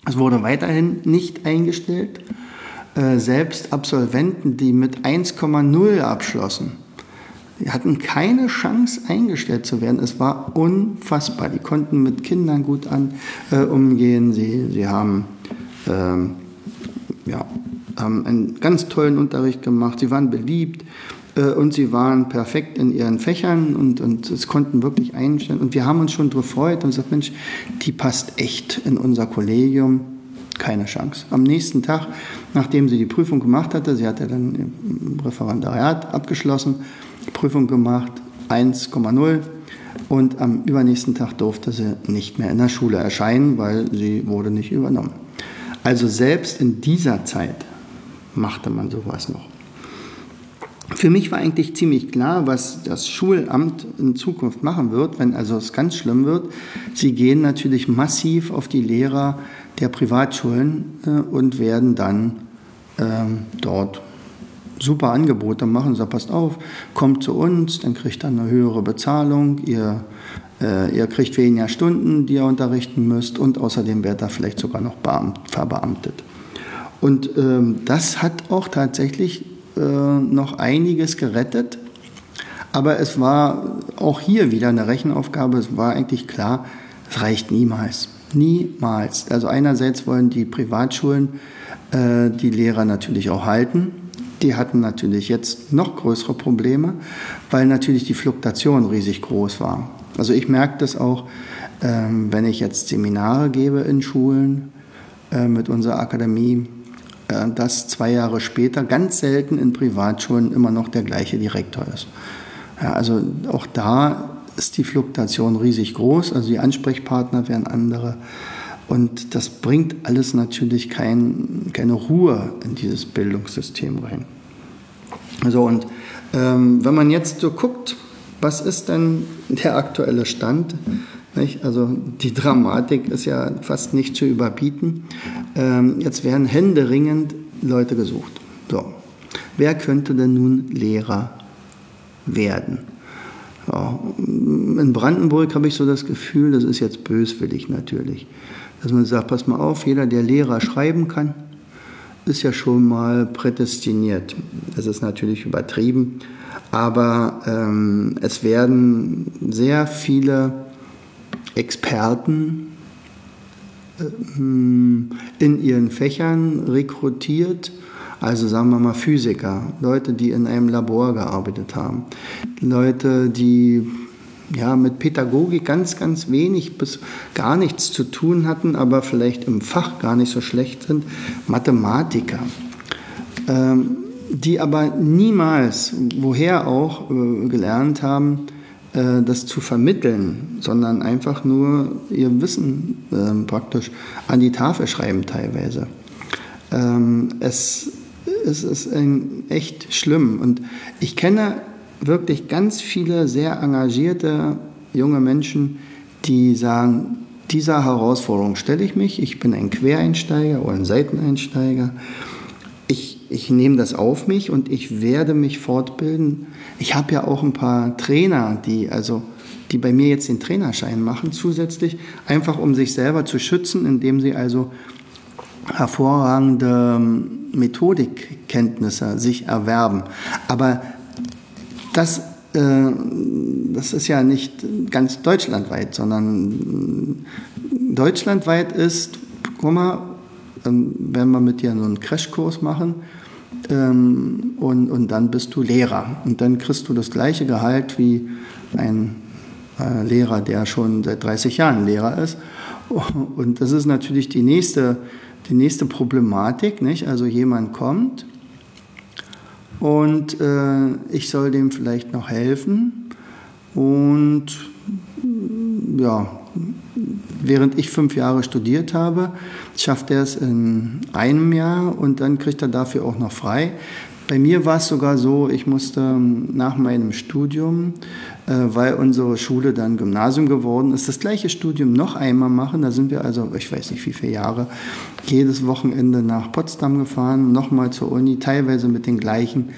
Es 0.07 0.17
wurde 0.17 0.41
weiterhin 0.41 1.01
nicht 1.03 1.45
eingestellt. 1.45 2.21
Äh, 2.95 3.19
selbst 3.19 3.71
Absolventen, 3.71 4.57
die 4.57 4.73
mit 4.73 5.01
1,0 5.01 5.99
abschlossen, 5.99 6.71
die 7.59 7.69
hatten 7.69 7.99
keine 7.99 8.47
Chance 8.47 9.01
eingestellt 9.07 9.65
zu 9.65 9.81
werden. 9.81 9.99
Es 9.99 10.19
war 10.19 10.55
unfassbar. 10.55 11.49
Die 11.49 11.59
konnten 11.59 12.01
mit 12.01 12.23
Kindern 12.23 12.63
gut 12.63 12.87
an, 12.87 13.13
äh, 13.51 13.63
umgehen. 13.63 14.33
Sie, 14.33 14.69
sie 14.71 14.87
haben, 14.87 15.25
ähm, 15.87 16.35
ja, 17.25 17.45
haben 17.97 18.25
einen 18.25 18.59
ganz 18.59 18.87
tollen 18.87 19.17
Unterricht 19.17 19.61
gemacht. 19.61 19.99
Sie 19.99 20.09
waren 20.09 20.29
beliebt 20.29 20.85
äh, 21.35 21.51
und 21.51 21.73
sie 21.73 21.91
waren 21.91 22.29
perfekt 22.29 22.77
in 22.77 22.93
ihren 22.93 23.19
Fächern 23.19 23.75
und, 23.75 23.99
und 23.99 24.29
es 24.29 24.47
konnten 24.47 24.81
wirklich 24.81 25.15
einstellen. 25.15 25.59
Und 25.59 25.73
wir 25.73 25.85
haben 25.85 25.99
uns 25.99 26.13
schon 26.13 26.29
gefreut 26.29 26.83
und 26.83 26.91
gesagt, 26.91 27.11
Mensch, 27.11 27.33
die 27.81 27.91
passt 27.91 28.39
echt 28.39 28.81
in 28.85 28.97
unser 28.97 29.25
Kollegium. 29.25 30.01
Keine 30.57 30.85
Chance. 30.85 31.25
Am 31.29 31.43
nächsten 31.43 31.83
Tag, 31.83 32.07
nachdem 32.53 32.89
sie 32.89 32.97
die 32.97 33.05
Prüfung 33.05 33.39
gemacht 33.39 33.73
hatte, 33.73 33.95
sie 33.95 34.05
hatte 34.05 34.27
dann 34.27 34.55
im 34.55 35.19
Referendariat 35.23 36.13
abgeschlossen, 36.13 36.75
Prüfung 37.33 37.67
gemacht, 37.67 38.11
1,0 38.49 39.39
und 40.09 40.41
am 40.41 40.63
übernächsten 40.63 41.15
Tag 41.15 41.37
durfte 41.37 41.71
sie 41.71 41.95
nicht 42.07 42.39
mehr 42.39 42.51
in 42.51 42.57
der 42.57 42.69
Schule 42.69 42.97
erscheinen, 42.97 43.57
weil 43.57 43.91
sie 43.93 44.25
wurde 44.27 44.51
nicht 44.51 44.71
übernommen. 44.71 45.11
Also 45.83 46.07
selbst 46.07 46.59
in 46.59 46.81
dieser 46.81 47.25
Zeit 47.25 47.65
machte 48.35 48.69
man 48.69 48.89
sowas 48.91 49.29
noch. 49.29 49.47
Für 50.95 51.09
mich 51.09 51.31
war 51.31 51.39
eigentlich 51.39 51.75
ziemlich 51.75 52.11
klar, 52.11 52.47
was 52.47 52.83
das 52.83 53.07
Schulamt 53.07 53.85
in 53.99 54.15
Zukunft 54.15 54.63
machen 54.63 54.91
wird, 54.91 55.19
wenn 55.19 55.33
also 55.35 55.55
es 55.57 55.71
ganz 55.71 55.95
schlimm 55.95 56.25
wird. 56.25 56.51
Sie 56.93 57.13
gehen 57.13 57.41
natürlich 57.41 57.87
massiv 57.87 58.51
auf 58.51 58.67
die 58.67 58.81
Lehrer 58.81 59.39
der 59.79 59.89
Privatschulen 59.89 60.99
äh, 61.05 61.09
und 61.09 61.59
werden 61.59 61.95
dann 61.95 62.33
ähm, 62.97 63.45
dort 63.61 64.01
super 64.79 65.11
Angebote 65.11 65.65
machen. 65.65 65.95
Sagt, 65.95 66.11
passt 66.11 66.31
auf, 66.31 66.57
kommt 66.93 67.23
zu 67.23 67.35
uns, 67.35 67.79
dann 67.79 67.93
kriegt 67.93 68.23
ihr 68.23 68.27
eine 68.27 68.49
höhere 68.49 68.81
Bezahlung, 68.81 69.59
ihr, 69.65 70.03
äh, 70.61 70.95
ihr 70.95 71.07
kriegt 71.07 71.37
weniger 71.37 71.67
Stunden, 71.67 72.25
die 72.25 72.35
ihr 72.35 72.45
unterrichten 72.45 73.07
müsst 73.07 73.39
und 73.39 73.57
außerdem 73.57 74.03
werdet 74.03 74.23
ihr 74.23 74.29
vielleicht 74.29 74.59
sogar 74.59 74.81
noch 74.81 74.95
beamt, 74.95 75.39
verbeamtet. 75.49 76.23
Und 77.01 77.29
ähm, 77.37 77.81
das 77.85 78.21
hat 78.21 78.49
auch 78.49 78.67
tatsächlich 78.67 79.45
äh, 79.77 79.81
noch 79.81 80.59
einiges 80.59 81.17
gerettet. 81.17 81.77
Aber 82.71 82.99
es 82.99 83.19
war 83.19 83.79
auch 83.95 84.19
hier 84.19 84.51
wieder 84.51 84.69
eine 84.69 84.87
Rechenaufgabe. 84.87 85.57
Es 85.57 85.75
war 85.75 85.93
eigentlich 85.93 86.27
klar, 86.27 86.65
es 87.09 87.21
reicht 87.21 87.51
niemals. 87.51 88.09
Niemals. 88.33 89.31
Also 89.31 89.47
einerseits 89.47 90.05
wollen 90.05 90.29
die 90.29 90.45
Privatschulen 90.45 91.39
äh, 91.91 92.29
die 92.29 92.51
Lehrer 92.51 92.85
natürlich 92.85 93.29
auch 93.29 93.45
halten. 93.45 94.08
Die 94.41 94.55
hatten 94.55 94.79
natürlich 94.79 95.29
jetzt 95.29 95.73
noch 95.73 95.97
größere 95.97 96.33
Probleme, 96.33 96.93
weil 97.51 97.65
natürlich 97.65 98.05
die 98.05 98.13
Fluktuation 98.13 98.85
riesig 98.85 99.21
groß 99.21 99.59
war. 99.59 99.89
Also 100.17 100.33
ich 100.33 100.47
merke 100.47 100.77
das 100.79 100.95
auch, 100.95 101.27
ähm, 101.81 102.31
wenn 102.31 102.45
ich 102.45 102.59
jetzt 102.59 102.87
Seminare 102.87 103.49
gebe 103.49 103.81
in 103.81 104.01
Schulen 104.01 104.71
äh, 105.31 105.47
mit 105.47 105.69
unserer 105.69 105.99
Akademie, 105.99 106.67
äh, 107.27 107.49
dass 107.53 107.87
zwei 107.87 108.11
Jahre 108.11 108.39
später 108.39 108.83
ganz 108.83 109.19
selten 109.19 109.57
in 109.57 109.73
Privatschulen 109.73 110.51
immer 110.51 110.71
noch 110.71 110.89
der 110.89 111.03
gleiche 111.03 111.37
Direktor 111.37 111.85
ist. 111.93 112.07
Also 112.77 113.21
auch 113.51 113.65
da 113.65 114.29
ist 114.55 114.77
die 114.77 114.83
Fluktuation 114.83 115.57
riesig 115.57 115.93
groß, 115.93 116.33
also 116.33 116.47
die 116.47 116.59
Ansprechpartner 116.59 117.47
werden 117.47 117.67
andere. 117.67 118.17
Und 118.89 119.35
das 119.35 119.49
bringt 119.49 119.95
alles 120.03 120.33
natürlich 120.33 120.89
kein, 120.89 121.69
keine 121.73 121.93
Ruhe 121.93 122.53
in 122.65 122.75
dieses 122.75 123.05
Bildungssystem 123.05 123.99
rein. 123.99 124.25
So, 125.47 125.63
und 125.63 125.85
ähm, 126.33 126.83
wenn 126.83 126.95
man 126.95 127.11
jetzt 127.11 127.39
so 127.39 127.51
guckt, 127.51 127.95
was 128.41 128.61
ist 128.61 128.89
denn 128.89 129.25
der 129.47 129.77
aktuelle 129.77 130.25
Stand? 130.25 130.75
Nicht? 131.35 131.63
Also 131.63 131.89
die 132.21 132.33
Dramatik 132.33 133.07
ist 133.09 133.25
ja 133.25 133.51
fast 133.61 133.93
nicht 133.93 134.15
zu 134.15 134.25
überbieten. 134.25 135.03
Ähm, 135.55 135.99
jetzt 135.99 136.23
werden 136.23 136.45
händeringend 136.45 137.35
Leute 137.61 137.95
gesucht. 137.95 138.31
So. 138.69 138.93
Wer 139.57 139.75
könnte 139.75 140.15
denn 140.15 140.33
nun 140.33 140.67
Lehrer 140.69 141.31
werden? 142.25 142.79
In 144.17 144.93
Brandenburg 144.93 145.53
habe 145.55 145.67
ich 145.67 145.75
so 145.75 145.85
das 145.85 146.05
Gefühl, 146.05 146.51
das 146.51 146.63
ist 146.63 146.79
jetzt 146.79 147.03
böswillig 147.03 147.69
natürlich 147.69 148.27
dass 148.81 148.91
man 148.91 149.05
sagt, 149.05 149.27
pass 149.27 149.47
mal 149.47 149.57
auf, 149.57 149.85
jeder, 149.85 150.05
der 150.05 150.23
Lehrer 150.23 150.61
schreiben 150.61 151.07
kann, 151.07 151.33
ist 152.25 152.43
ja 152.43 152.53
schon 152.53 152.87
mal 152.87 153.25
prädestiniert. 153.25 154.35
Das 154.75 154.85
ist 154.85 155.01
natürlich 155.01 155.45
übertrieben, 155.45 156.19
aber 156.71 157.41
ähm, 157.45 158.15
es 158.21 158.43
werden 158.43 159.31
sehr 159.49 159.87
viele 159.87 160.53
Experten 161.55 162.67
äh, 163.99 164.03
in 164.37 165.61
ihren 165.61 165.91
Fächern 165.91 166.65
rekrutiert, 166.67 167.71
also 168.19 168.47
sagen 168.47 168.69
wir 168.69 168.79
mal 168.79 168.93
Physiker, 168.93 169.73
Leute, 169.79 170.13
die 170.13 170.31
in 170.31 170.47
einem 170.47 170.69
Labor 170.69 171.13
gearbeitet 171.13 171.75
haben, 171.75 172.03
Leute, 172.61 173.29
die 173.29 173.87
ja, 174.55 174.75
mit 174.75 174.99
Pädagogik 174.99 175.65
ganz, 175.65 175.97
ganz 175.97 176.29
wenig 176.29 176.77
bis 176.77 176.99
gar 177.33 177.55
nichts 177.55 177.91
zu 177.91 178.03
tun 178.03 178.47
hatten, 178.47 178.75
aber 178.75 179.01
vielleicht 179.01 179.45
im 179.45 179.61
Fach 179.61 179.99
gar 179.99 180.15
nicht 180.15 180.31
so 180.31 180.41
schlecht 180.41 180.83
sind, 180.83 181.03
Mathematiker, 181.47 182.39
ähm, 183.47 183.97
die 184.31 184.59
aber 184.59 184.95
niemals, 184.95 185.93
woher 186.17 186.67
auch, 186.67 187.09
äh, 187.11 187.47
gelernt 187.47 188.01
haben, 188.01 188.47
äh, 188.93 189.21
das 189.23 189.45
zu 189.45 189.61
vermitteln, 189.61 190.57
sondern 190.61 191.01
einfach 191.01 191.43
nur 191.43 191.97
ihr 192.09 192.41
Wissen 192.41 193.05
äh, 193.11 193.45
praktisch 193.45 193.91
an 194.27 194.39
die 194.39 194.51
Tafel 194.51 194.87
schreiben 194.87 195.25
teilweise. 195.25 195.87
Ähm, 196.71 197.29
es, 197.39 197.91
es 198.45 198.63
ist 198.63 198.89
echt 199.49 199.93
schlimm 199.93 200.39
und 200.41 200.61
ich 200.99 201.15
kenne 201.15 201.61
wirklich 202.01 202.47
ganz 202.47 202.81
viele 202.81 203.27
sehr 203.27 203.61
engagierte 203.61 204.57
junge 204.93 205.19
Menschen, 205.19 205.79
die 206.25 206.55
sagen, 206.55 207.17
dieser 207.51 207.83
Herausforderung 207.83 208.55
stelle 208.55 208.83
ich 208.83 208.95
mich. 208.95 209.21
Ich 209.21 209.39
bin 209.39 209.53
ein 209.53 209.69
Quereinsteiger 209.69 210.63
oder 210.63 210.75
ein 210.75 210.85
Seiteneinsteiger. 210.85 211.93
Ich, 212.87 213.19
ich 213.29 213.49
nehme 213.49 213.75
das 213.75 213.93
auf 213.93 214.27
mich 214.27 214.49
und 214.49 214.69
ich 214.71 215.01
werde 215.01 215.33
mich 215.33 215.59
fortbilden. 215.59 216.47
Ich 216.77 216.95
habe 216.95 217.13
ja 217.13 217.27
auch 217.27 217.43
ein 217.43 217.53
paar 217.53 217.97
Trainer, 217.97 218.61
die 218.65 218.89
also 218.89 219.23
die 219.71 219.77
bei 219.77 219.93
mir 219.93 220.07
jetzt 220.07 220.27
den 220.27 220.39
Trainerschein 220.39 221.01
machen, 221.01 221.31
zusätzlich, 221.31 221.97
einfach 222.25 222.57
um 222.57 222.73
sich 222.73 222.93
selber 222.93 223.25
zu 223.25 223.37
schützen, 223.37 223.85
indem 223.85 224.19
sie 224.19 224.35
also 224.35 224.71
hervorragende 225.73 226.99
Methodikkenntnisse 227.53 229.19
sich 229.19 229.47
erwerben. 229.47 230.03
Aber 230.47 230.81
das, 231.93 232.19
äh, 232.53 232.91
das 233.73 233.93
ist 233.93 234.07
ja 234.07 234.23
nicht 234.23 234.65
ganz 234.89 235.21
deutschlandweit, 235.21 235.95
sondern 235.95 237.25
deutschlandweit 237.71 238.71
ist, 238.71 239.19
guck 239.57 239.73
mal, 239.73 240.01
ähm, 240.65 240.95
wenn 240.97 241.29
wir 241.31 241.39
mit 241.39 241.61
dir 241.61 241.73
so 241.75 241.83
einen 241.83 241.99
Crashkurs 241.99 242.61
machen 242.61 242.95
ähm, 243.69 244.53
und, 244.57 244.91
und 244.91 245.09
dann 245.09 245.31
bist 245.31 245.55
du 245.55 245.61
Lehrer 245.61 246.17
und 246.25 246.41
dann 246.41 246.57
kriegst 246.57 246.87
du 246.89 246.93
das 246.93 247.11
gleiche 247.11 247.45
Gehalt 247.45 247.97
wie 247.97 248.27
ein 248.75 249.15
äh, 249.79 250.03
Lehrer, 250.03 250.41
der 250.41 250.65
schon 250.65 251.03
seit 251.03 251.23
30 251.23 251.57
Jahren 251.57 251.85
Lehrer 251.85 252.17
ist. 252.21 252.37
Und 253.35 253.61
das 253.61 253.71
ist 253.71 253.85
natürlich 253.85 254.29
die 254.29 254.41
nächste, 254.41 254.97
die 255.49 255.55
nächste 255.55 255.85
Problematik. 255.85 256.81
Nicht? 256.81 257.07
Also 257.07 257.25
jemand 257.25 257.73
kommt 257.73 258.25
und 259.79 260.39
äh, 260.41 260.89
ich 261.09 261.29
soll 261.29 261.51
dem 261.51 261.71
vielleicht 261.71 262.11
noch 262.11 262.29
helfen. 262.29 263.09
Und 263.75 264.45
ja, 265.97 266.27
während 267.41 267.77
ich 267.77 267.89
fünf 267.89 268.15
Jahre 268.15 268.43
studiert 268.43 268.93
habe, 268.93 269.31
schafft 269.77 270.11
er 270.11 270.23
es 270.23 270.35
in 270.35 271.01
einem 271.13 271.53
Jahr 271.53 271.97
und 271.97 272.19
dann 272.19 272.37
kriegt 272.37 272.61
er 272.61 272.67
dafür 272.67 273.05
auch 273.05 273.17
noch 273.17 273.31
frei. 273.31 273.73
Bei 274.27 274.37
mir 274.37 274.65
war 274.65 274.77
es 274.77 274.87
sogar 274.87 275.17
so, 275.17 275.49
ich 275.49 275.65
musste 275.65 276.01
ähm, 276.01 276.49
nach 276.53 276.77
meinem 276.77 277.13
Studium, 277.13 277.93
weil 278.53 278.95
unsere 278.95 279.37
Schule 279.37 279.73
dann 279.73 279.97
Gymnasium 279.97 280.47
geworden 280.47 280.93
ist, 280.93 281.07
das 281.07 281.19
gleiche 281.19 281.49
Studium 281.49 281.93
noch 281.93 282.15
einmal 282.15 282.49
machen. 282.49 282.81
Da 282.81 282.91
sind 282.91 283.11
wir 283.11 283.23
also, 283.23 283.49
ich 283.55 283.71
weiß 283.71 283.91
nicht 283.91 284.05
wie 284.05 284.13
viele 284.13 284.33
Jahre, 284.33 284.67
jedes 285.25 285.65
Wochenende 285.65 286.21
nach 286.21 286.51
Potsdam 286.51 286.99
gefahren, 286.99 287.51
nochmal 287.51 287.91
zur 287.91 288.11
Uni, 288.11 288.39
teilweise 288.39 288.87
mit 288.87 289.05
den 289.05 289.19
gleichen 289.19 289.69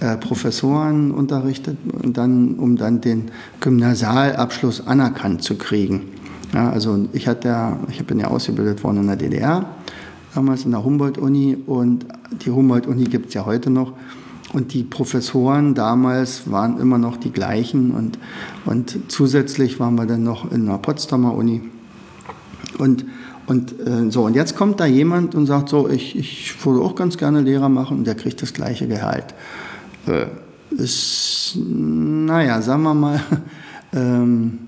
äh, 0.00 0.16
Professoren 0.16 1.10
unterrichtet, 1.10 1.78
und 2.02 2.16
dann, 2.16 2.54
um 2.54 2.76
dann 2.76 3.00
den 3.00 3.30
Gymnasialabschluss 3.60 4.86
anerkannt 4.86 5.42
zu 5.42 5.56
kriegen. 5.56 6.02
Ja, 6.52 6.70
also 6.70 7.08
ich, 7.12 7.28
hatte, 7.28 7.76
ich 7.90 8.04
bin 8.06 8.18
ja 8.18 8.28
ausgebildet 8.28 8.82
worden 8.82 8.98
in 8.98 9.06
der 9.06 9.16
DDR 9.16 9.66
damals 10.34 10.64
in 10.64 10.70
der 10.70 10.84
Humboldt-Uni 10.84 11.58
und 11.66 12.06
die 12.44 12.50
Humboldt-Uni 12.50 13.04
gibt 13.04 13.28
es 13.28 13.34
ja 13.34 13.44
heute 13.44 13.70
noch. 13.70 13.92
Und 14.52 14.72
die 14.72 14.82
Professoren 14.82 15.74
damals 15.74 16.50
waren 16.50 16.80
immer 16.80 16.96
noch 16.96 17.18
die 17.18 17.30
gleichen 17.30 17.90
und, 17.90 18.18
und 18.64 18.98
zusätzlich 19.08 19.78
waren 19.78 19.96
wir 19.96 20.06
dann 20.06 20.22
noch 20.22 20.50
in 20.50 20.66
der 20.66 20.78
Potsdamer 20.78 21.34
Uni. 21.34 21.60
Und, 22.78 23.04
und 23.46 23.78
äh, 23.86 24.10
so, 24.10 24.24
und 24.24 24.34
jetzt 24.34 24.56
kommt 24.56 24.80
da 24.80 24.86
jemand 24.86 25.34
und 25.34 25.46
sagt 25.46 25.68
so, 25.68 25.88
ich, 25.88 26.16
ich 26.16 26.64
würde 26.64 26.80
auch 26.80 26.94
ganz 26.94 27.18
gerne 27.18 27.42
Lehrer 27.42 27.68
machen 27.68 27.98
und 27.98 28.06
der 28.06 28.14
kriegt 28.14 28.40
das 28.40 28.54
gleiche 28.54 28.88
Gehalt. 28.88 29.34
Äh, 30.06 30.26
ist, 30.70 31.56
naja, 31.56 32.62
sagen 32.62 32.82
wir 32.82 32.94
mal, 32.94 33.20
ähm, 33.92 34.58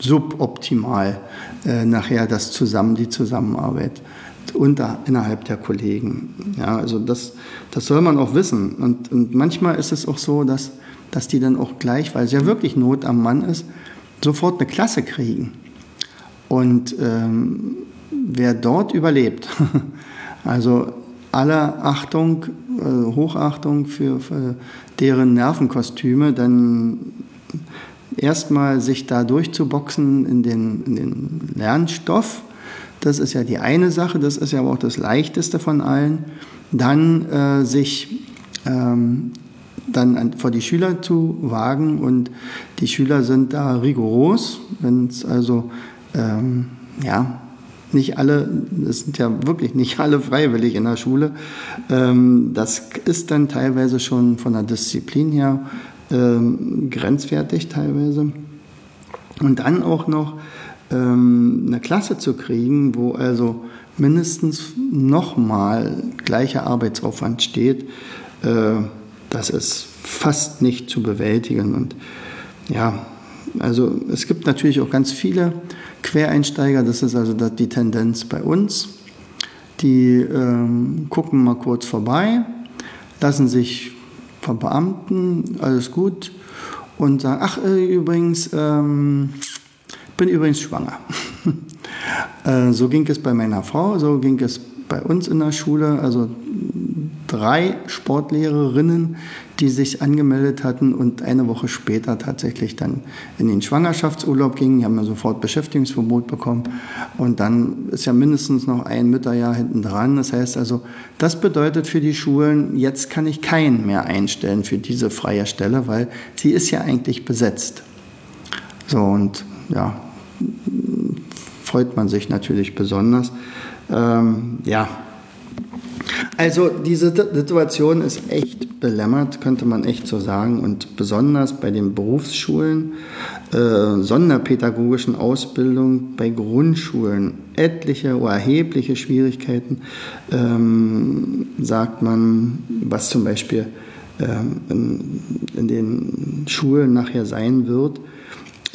suboptimal 0.00 1.20
äh, 1.64 1.84
nachher 1.84 2.26
das 2.26 2.50
zusammen, 2.52 2.96
die 2.96 3.08
Zusammenarbeit 3.08 4.02
unter, 4.54 4.98
innerhalb 5.06 5.44
der 5.44 5.56
Kollegen. 5.56 6.34
Ja, 6.58 6.76
also 6.76 6.98
das, 6.98 7.32
das 7.70 7.86
soll 7.86 8.00
man 8.00 8.18
auch 8.18 8.34
wissen. 8.34 8.74
Und, 8.76 9.12
und 9.12 9.34
manchmal 9.34 9.76
ist 9.76 9.92
es 9.92 10.06
auch 10.06 10.18
so, 10.18 10.44
dass, 10.44 10.72
dass 11.10 11.28
die 11.28 11.40
dann 11.40 11.56
auch 11.56 11.78
gleich, 11.78 12.14
weil 12.14 12.24
es 12.24 12.32
ja 12.32 12.44
wirklich 12.44 12.76
Not 12.76 13.04
am 13.04 13.22
Mann 13.22 13.42
ist, 13.42 13.64
sofort 14.22 14.60
eine 14.60 14.70
Klasse 14.70 15.02
kriegen. 15.02 15.52
Und 16.48 16.94
ähm, 17.00 17.76
wer 18.10 18.54
dort 18.54 18.92
überlebt, 18.92 19.48
also 20.44 20.92
aller 21.32 21.84
Achtung, 21.84 22.46
äh, 22.78 22.84
Hochachtung 22.84 23.86
für, 23.86 24.20
für 24.20 24.54
deren 25.00 25.34
Nervenkostüme, 25.34 26.32
dann 26.32 26.98
erstmal 28.16 28.80
sich 28.80 29.06
da 29.06 29.24
durchzuboxen 29.24 30.26
in 30.26 30.42
den, 30.42 30.84
in 30.84 30.96
den 30.96 31.50
Lernstoff 31.54 32.42
das 33.02 33.18
ist 33.18 33.32
ja 33.32 33.44
die 33.44 33.58
eine 33.58 33.90
Sache, 33.90 34.18
das 34.18 34.36
ist 34.36 34.52
ja 34.52 34.60
aber 34.60 34.70
auch 34.70 34.78
das 34.78 34.96
Leichteste 34.96 35.58
von 35.58 35.80
allen. 35.80 36.24
Dann 36.70 37.26
äh, 37.26 37.64
sich 37.64 38.22
ähm, 38.64 39.32
dann 39.92 40.16
an, 40.16 40.32
vor 40.34 40.50
die 40.50 40.62
Schüler 40.62 41.02
zu 41.02 41.36
wagen 41.42 41.98
und 41.98 42.30
die 42.78 42.86
Schüler 42.86 43.22
sind 43.24 43.52
da 43.52 43.76
rigoros, 43.76 44.60
wenn 44.80 45.08
es 45.08 45.24
also 45.24 45.70
ähm, 46.14 46.66
ja 47.04 47.40
nicht 47.92 48.16
alle, 48.16 48.48
es 48.88 49.00
sind 49.00 49.18
ja 49.18 49.30
wirklich 49.46 49.74
nicht 49.74 50.00
alle 50.00 50.20
freiwillig 50.20 50.76
in 50.76 50.84
der 50.84 50.96
Schule. 50.96 51.32
Ähm, 51.90 52.52
das 52.54 52.88
ist 53.04 53.30
dann 53.30 53.48
teilweise 53.48 54.00
schon 54.00 54.38
von 54.38 54.54
der 54.54 54.62
Disziplin 54.62 55.32
her 55.32 55.66
ähm, 56.10 56.88
grenzwertig 56.88 57.68
teilweise. 57.68 58.32
Und 59.40 59.58
dann 59.58 59.82
auch 59.82 60.06
noch 60.06 60.38
ähm, 60.92 61.64
eine 61.66 61.80
Klasse 61.80 62.18
zu 62.18 62.34
kriegen, 62.34 62.94
wo 62.94 63.12
also 63.12 63.64
mindestens 63.98 64.72
nochmal 64.76 66.02
gleicher 66.24 66.66
Arbeitsaufwand 66.66 67.42
steht, 67.42 67.88
äh, 68.42 68.74
das 69.30 69.50
ist 69.50 69.86
fast 70.02 70.62
nicht 70.62 70.90
zu 70.90 71.02
bewältigen. 71.02 71.74
Und 71.74 71.96
ja, 72.68 73.06
also 73.58 74.00
es 74.10 74.26
gibt 74.26 74.46
natürlich 74.46 74.80
auch 74.80 74.90
ganz 74.90 75.12
viele 75.12 75.52
Quereinsteiger, 76.02 76.82
das 76.82 77.02
ist 77.02 77.14
also 77.14 77.32
die 77.32 77.68
Tendenz 77.68 78.24
bei 78.24 78.42
uns. 78.42 78.88
Die 79.80 80.14
ähm, 80.16 81.06
gucken 81.08 81.42
mal 81.42 81.56
kurz 81.56 81.86
vorbei, 81.86 82.44
lassen 83.20 83.48
sich 83.48 83.92
vom 84.40 84.58
Beamten, 84.58 85.56
alles 85.60 85.90
gut, 85.90 86.32
und 86.98 87.22
sagen, 87.22 87.40
ach 87.42 87.58
äh, 87.64 87.94
übrigens, 87.94 88.50
ähm, 88.52 89.30
bin 90.16 90.28
übrigens 90.28 90.60
schwanger. 90.60 90.98
Äh, 92.44 92.72
so 92.72 92.88
ging 92.88 93.06
es 93.06 93.20
bei 93.20 93.32
meiner 93.32 93.62
Frau, 93.62 93.98
so 93.98 94.18
ging 94.18 94.40
es 94.40 94.58
bei 94.88 95.00
uns 95.00 95.28
in 95.28 95.38
der 95.38 95.52
Schule. 95.52 96.00
Also 96.00 96.28
drei 97.32 97.76
Sportlehrerinnen, 97.86 99.16
die 99.58 99.70
sich 99.70 100.02
angemeldet 100.02 100.64
hatten 100.64 100.92
und 100.92 101.22
eine 101.22 101.48
Woche 101.48 101.66
später 101.66 102.18
tatsächlich 102.18 102.76
dann 102.76 103.00
in 103.38 103.48
den 103.48 103.62
Schwangerschaftsurlaub 103.62 104.56
gingen. 104.56 104.80
Die 104.80 104.84
haben 104.84 104.96
ja 104.96 105.04
sofort 105.04 105.40
Beschäftigungsverbot 105.40 106.26
bekommen. 106.26 106.64
Und 107.16 107.40
dann 107.40 107.88
ist 107.90 108.04
ja 108.04 108.12
mindestens 108.12 108.66
noch 108.66 108.84
ein 108.84 109.08
Mütterjahr 109.08 109.54
hinten 109.54 109.80
dran. 109.80 110.16
Das 110.16 110.34
heißt 110.34 110.58
also, 110.58 110.82
das 111.16 111.40
bedeutet 111.40 111.86
für 111.86 112.00
die 112.00 112.14
Schulen, 112.14 112.76
jetzt 112.76 113.08
kann 113.08 113.26
ich 113.26 113.40
keinen 113.40 113.86
mehr 113.86 114.04
einstellen 114.04 114.64
für 114.64 114.76
diese 114.76 115.08
freie 115.08 115.46
Stelle, 115.46 115.86
weil 115.86 116.08
sie 116.34 116.50
ist 116.50 116.70
ja 116.70 116.82
eigentlich 116.82 117.24
besetzt. 117.24 117.82
So, 118.88 118.98
und 118.98 119.44
ja, 119.68 120.00
freut 121.64 121.96
man 121.96 122.08
sich 122.08 122.28
natürlich 122.28 122.74
besonders. 122.74 123.32
Ähm, 123.90 124.58
ja, 124.64 124.88
also 126.36 126.68
diese 126.68 127.12
Situation 127.12 128.00
ist 128.00 128.30
echt 128.30 128.80
belämmert, 128.80 129.40
könnte 129.40 129.64
man 129.64 129.84
echt 129.84 130.06
so 130.06 130.18
sagen. 130.18 130.60
Und 130.60 130.96
besonders 130.96 131.52
bei 131.52 131.70
den 131.70 131.94
Berufsschulen, 131.94 132.94
äh, 133.52 134.02
sonderpädagogischen 134.02 135.14
Ausbildung, 135.14 136.16
bei 136.16 136.30
Grundschulen 136.30 137.34
etliche 137.54 138.18
oder 138.18 138.32
erhebliche 138.32 138.96
Schwierigkeiten, 138.96 139.82
ähm, 140.32 141.48
sagt 141.60 142.02
man, 142.02 142.58
was 142.88 143.10
zum 143.10 143.24
Beispiel 143.24 143.66
ähm, 144.18 144.60
in, 144.68 145.20
in 145.56 145.68
den 145.68 146.44
Schulen 146.48 146.92
nachher 146.92 147.24
sein 147.24 147.66
wird. 147.66 148.00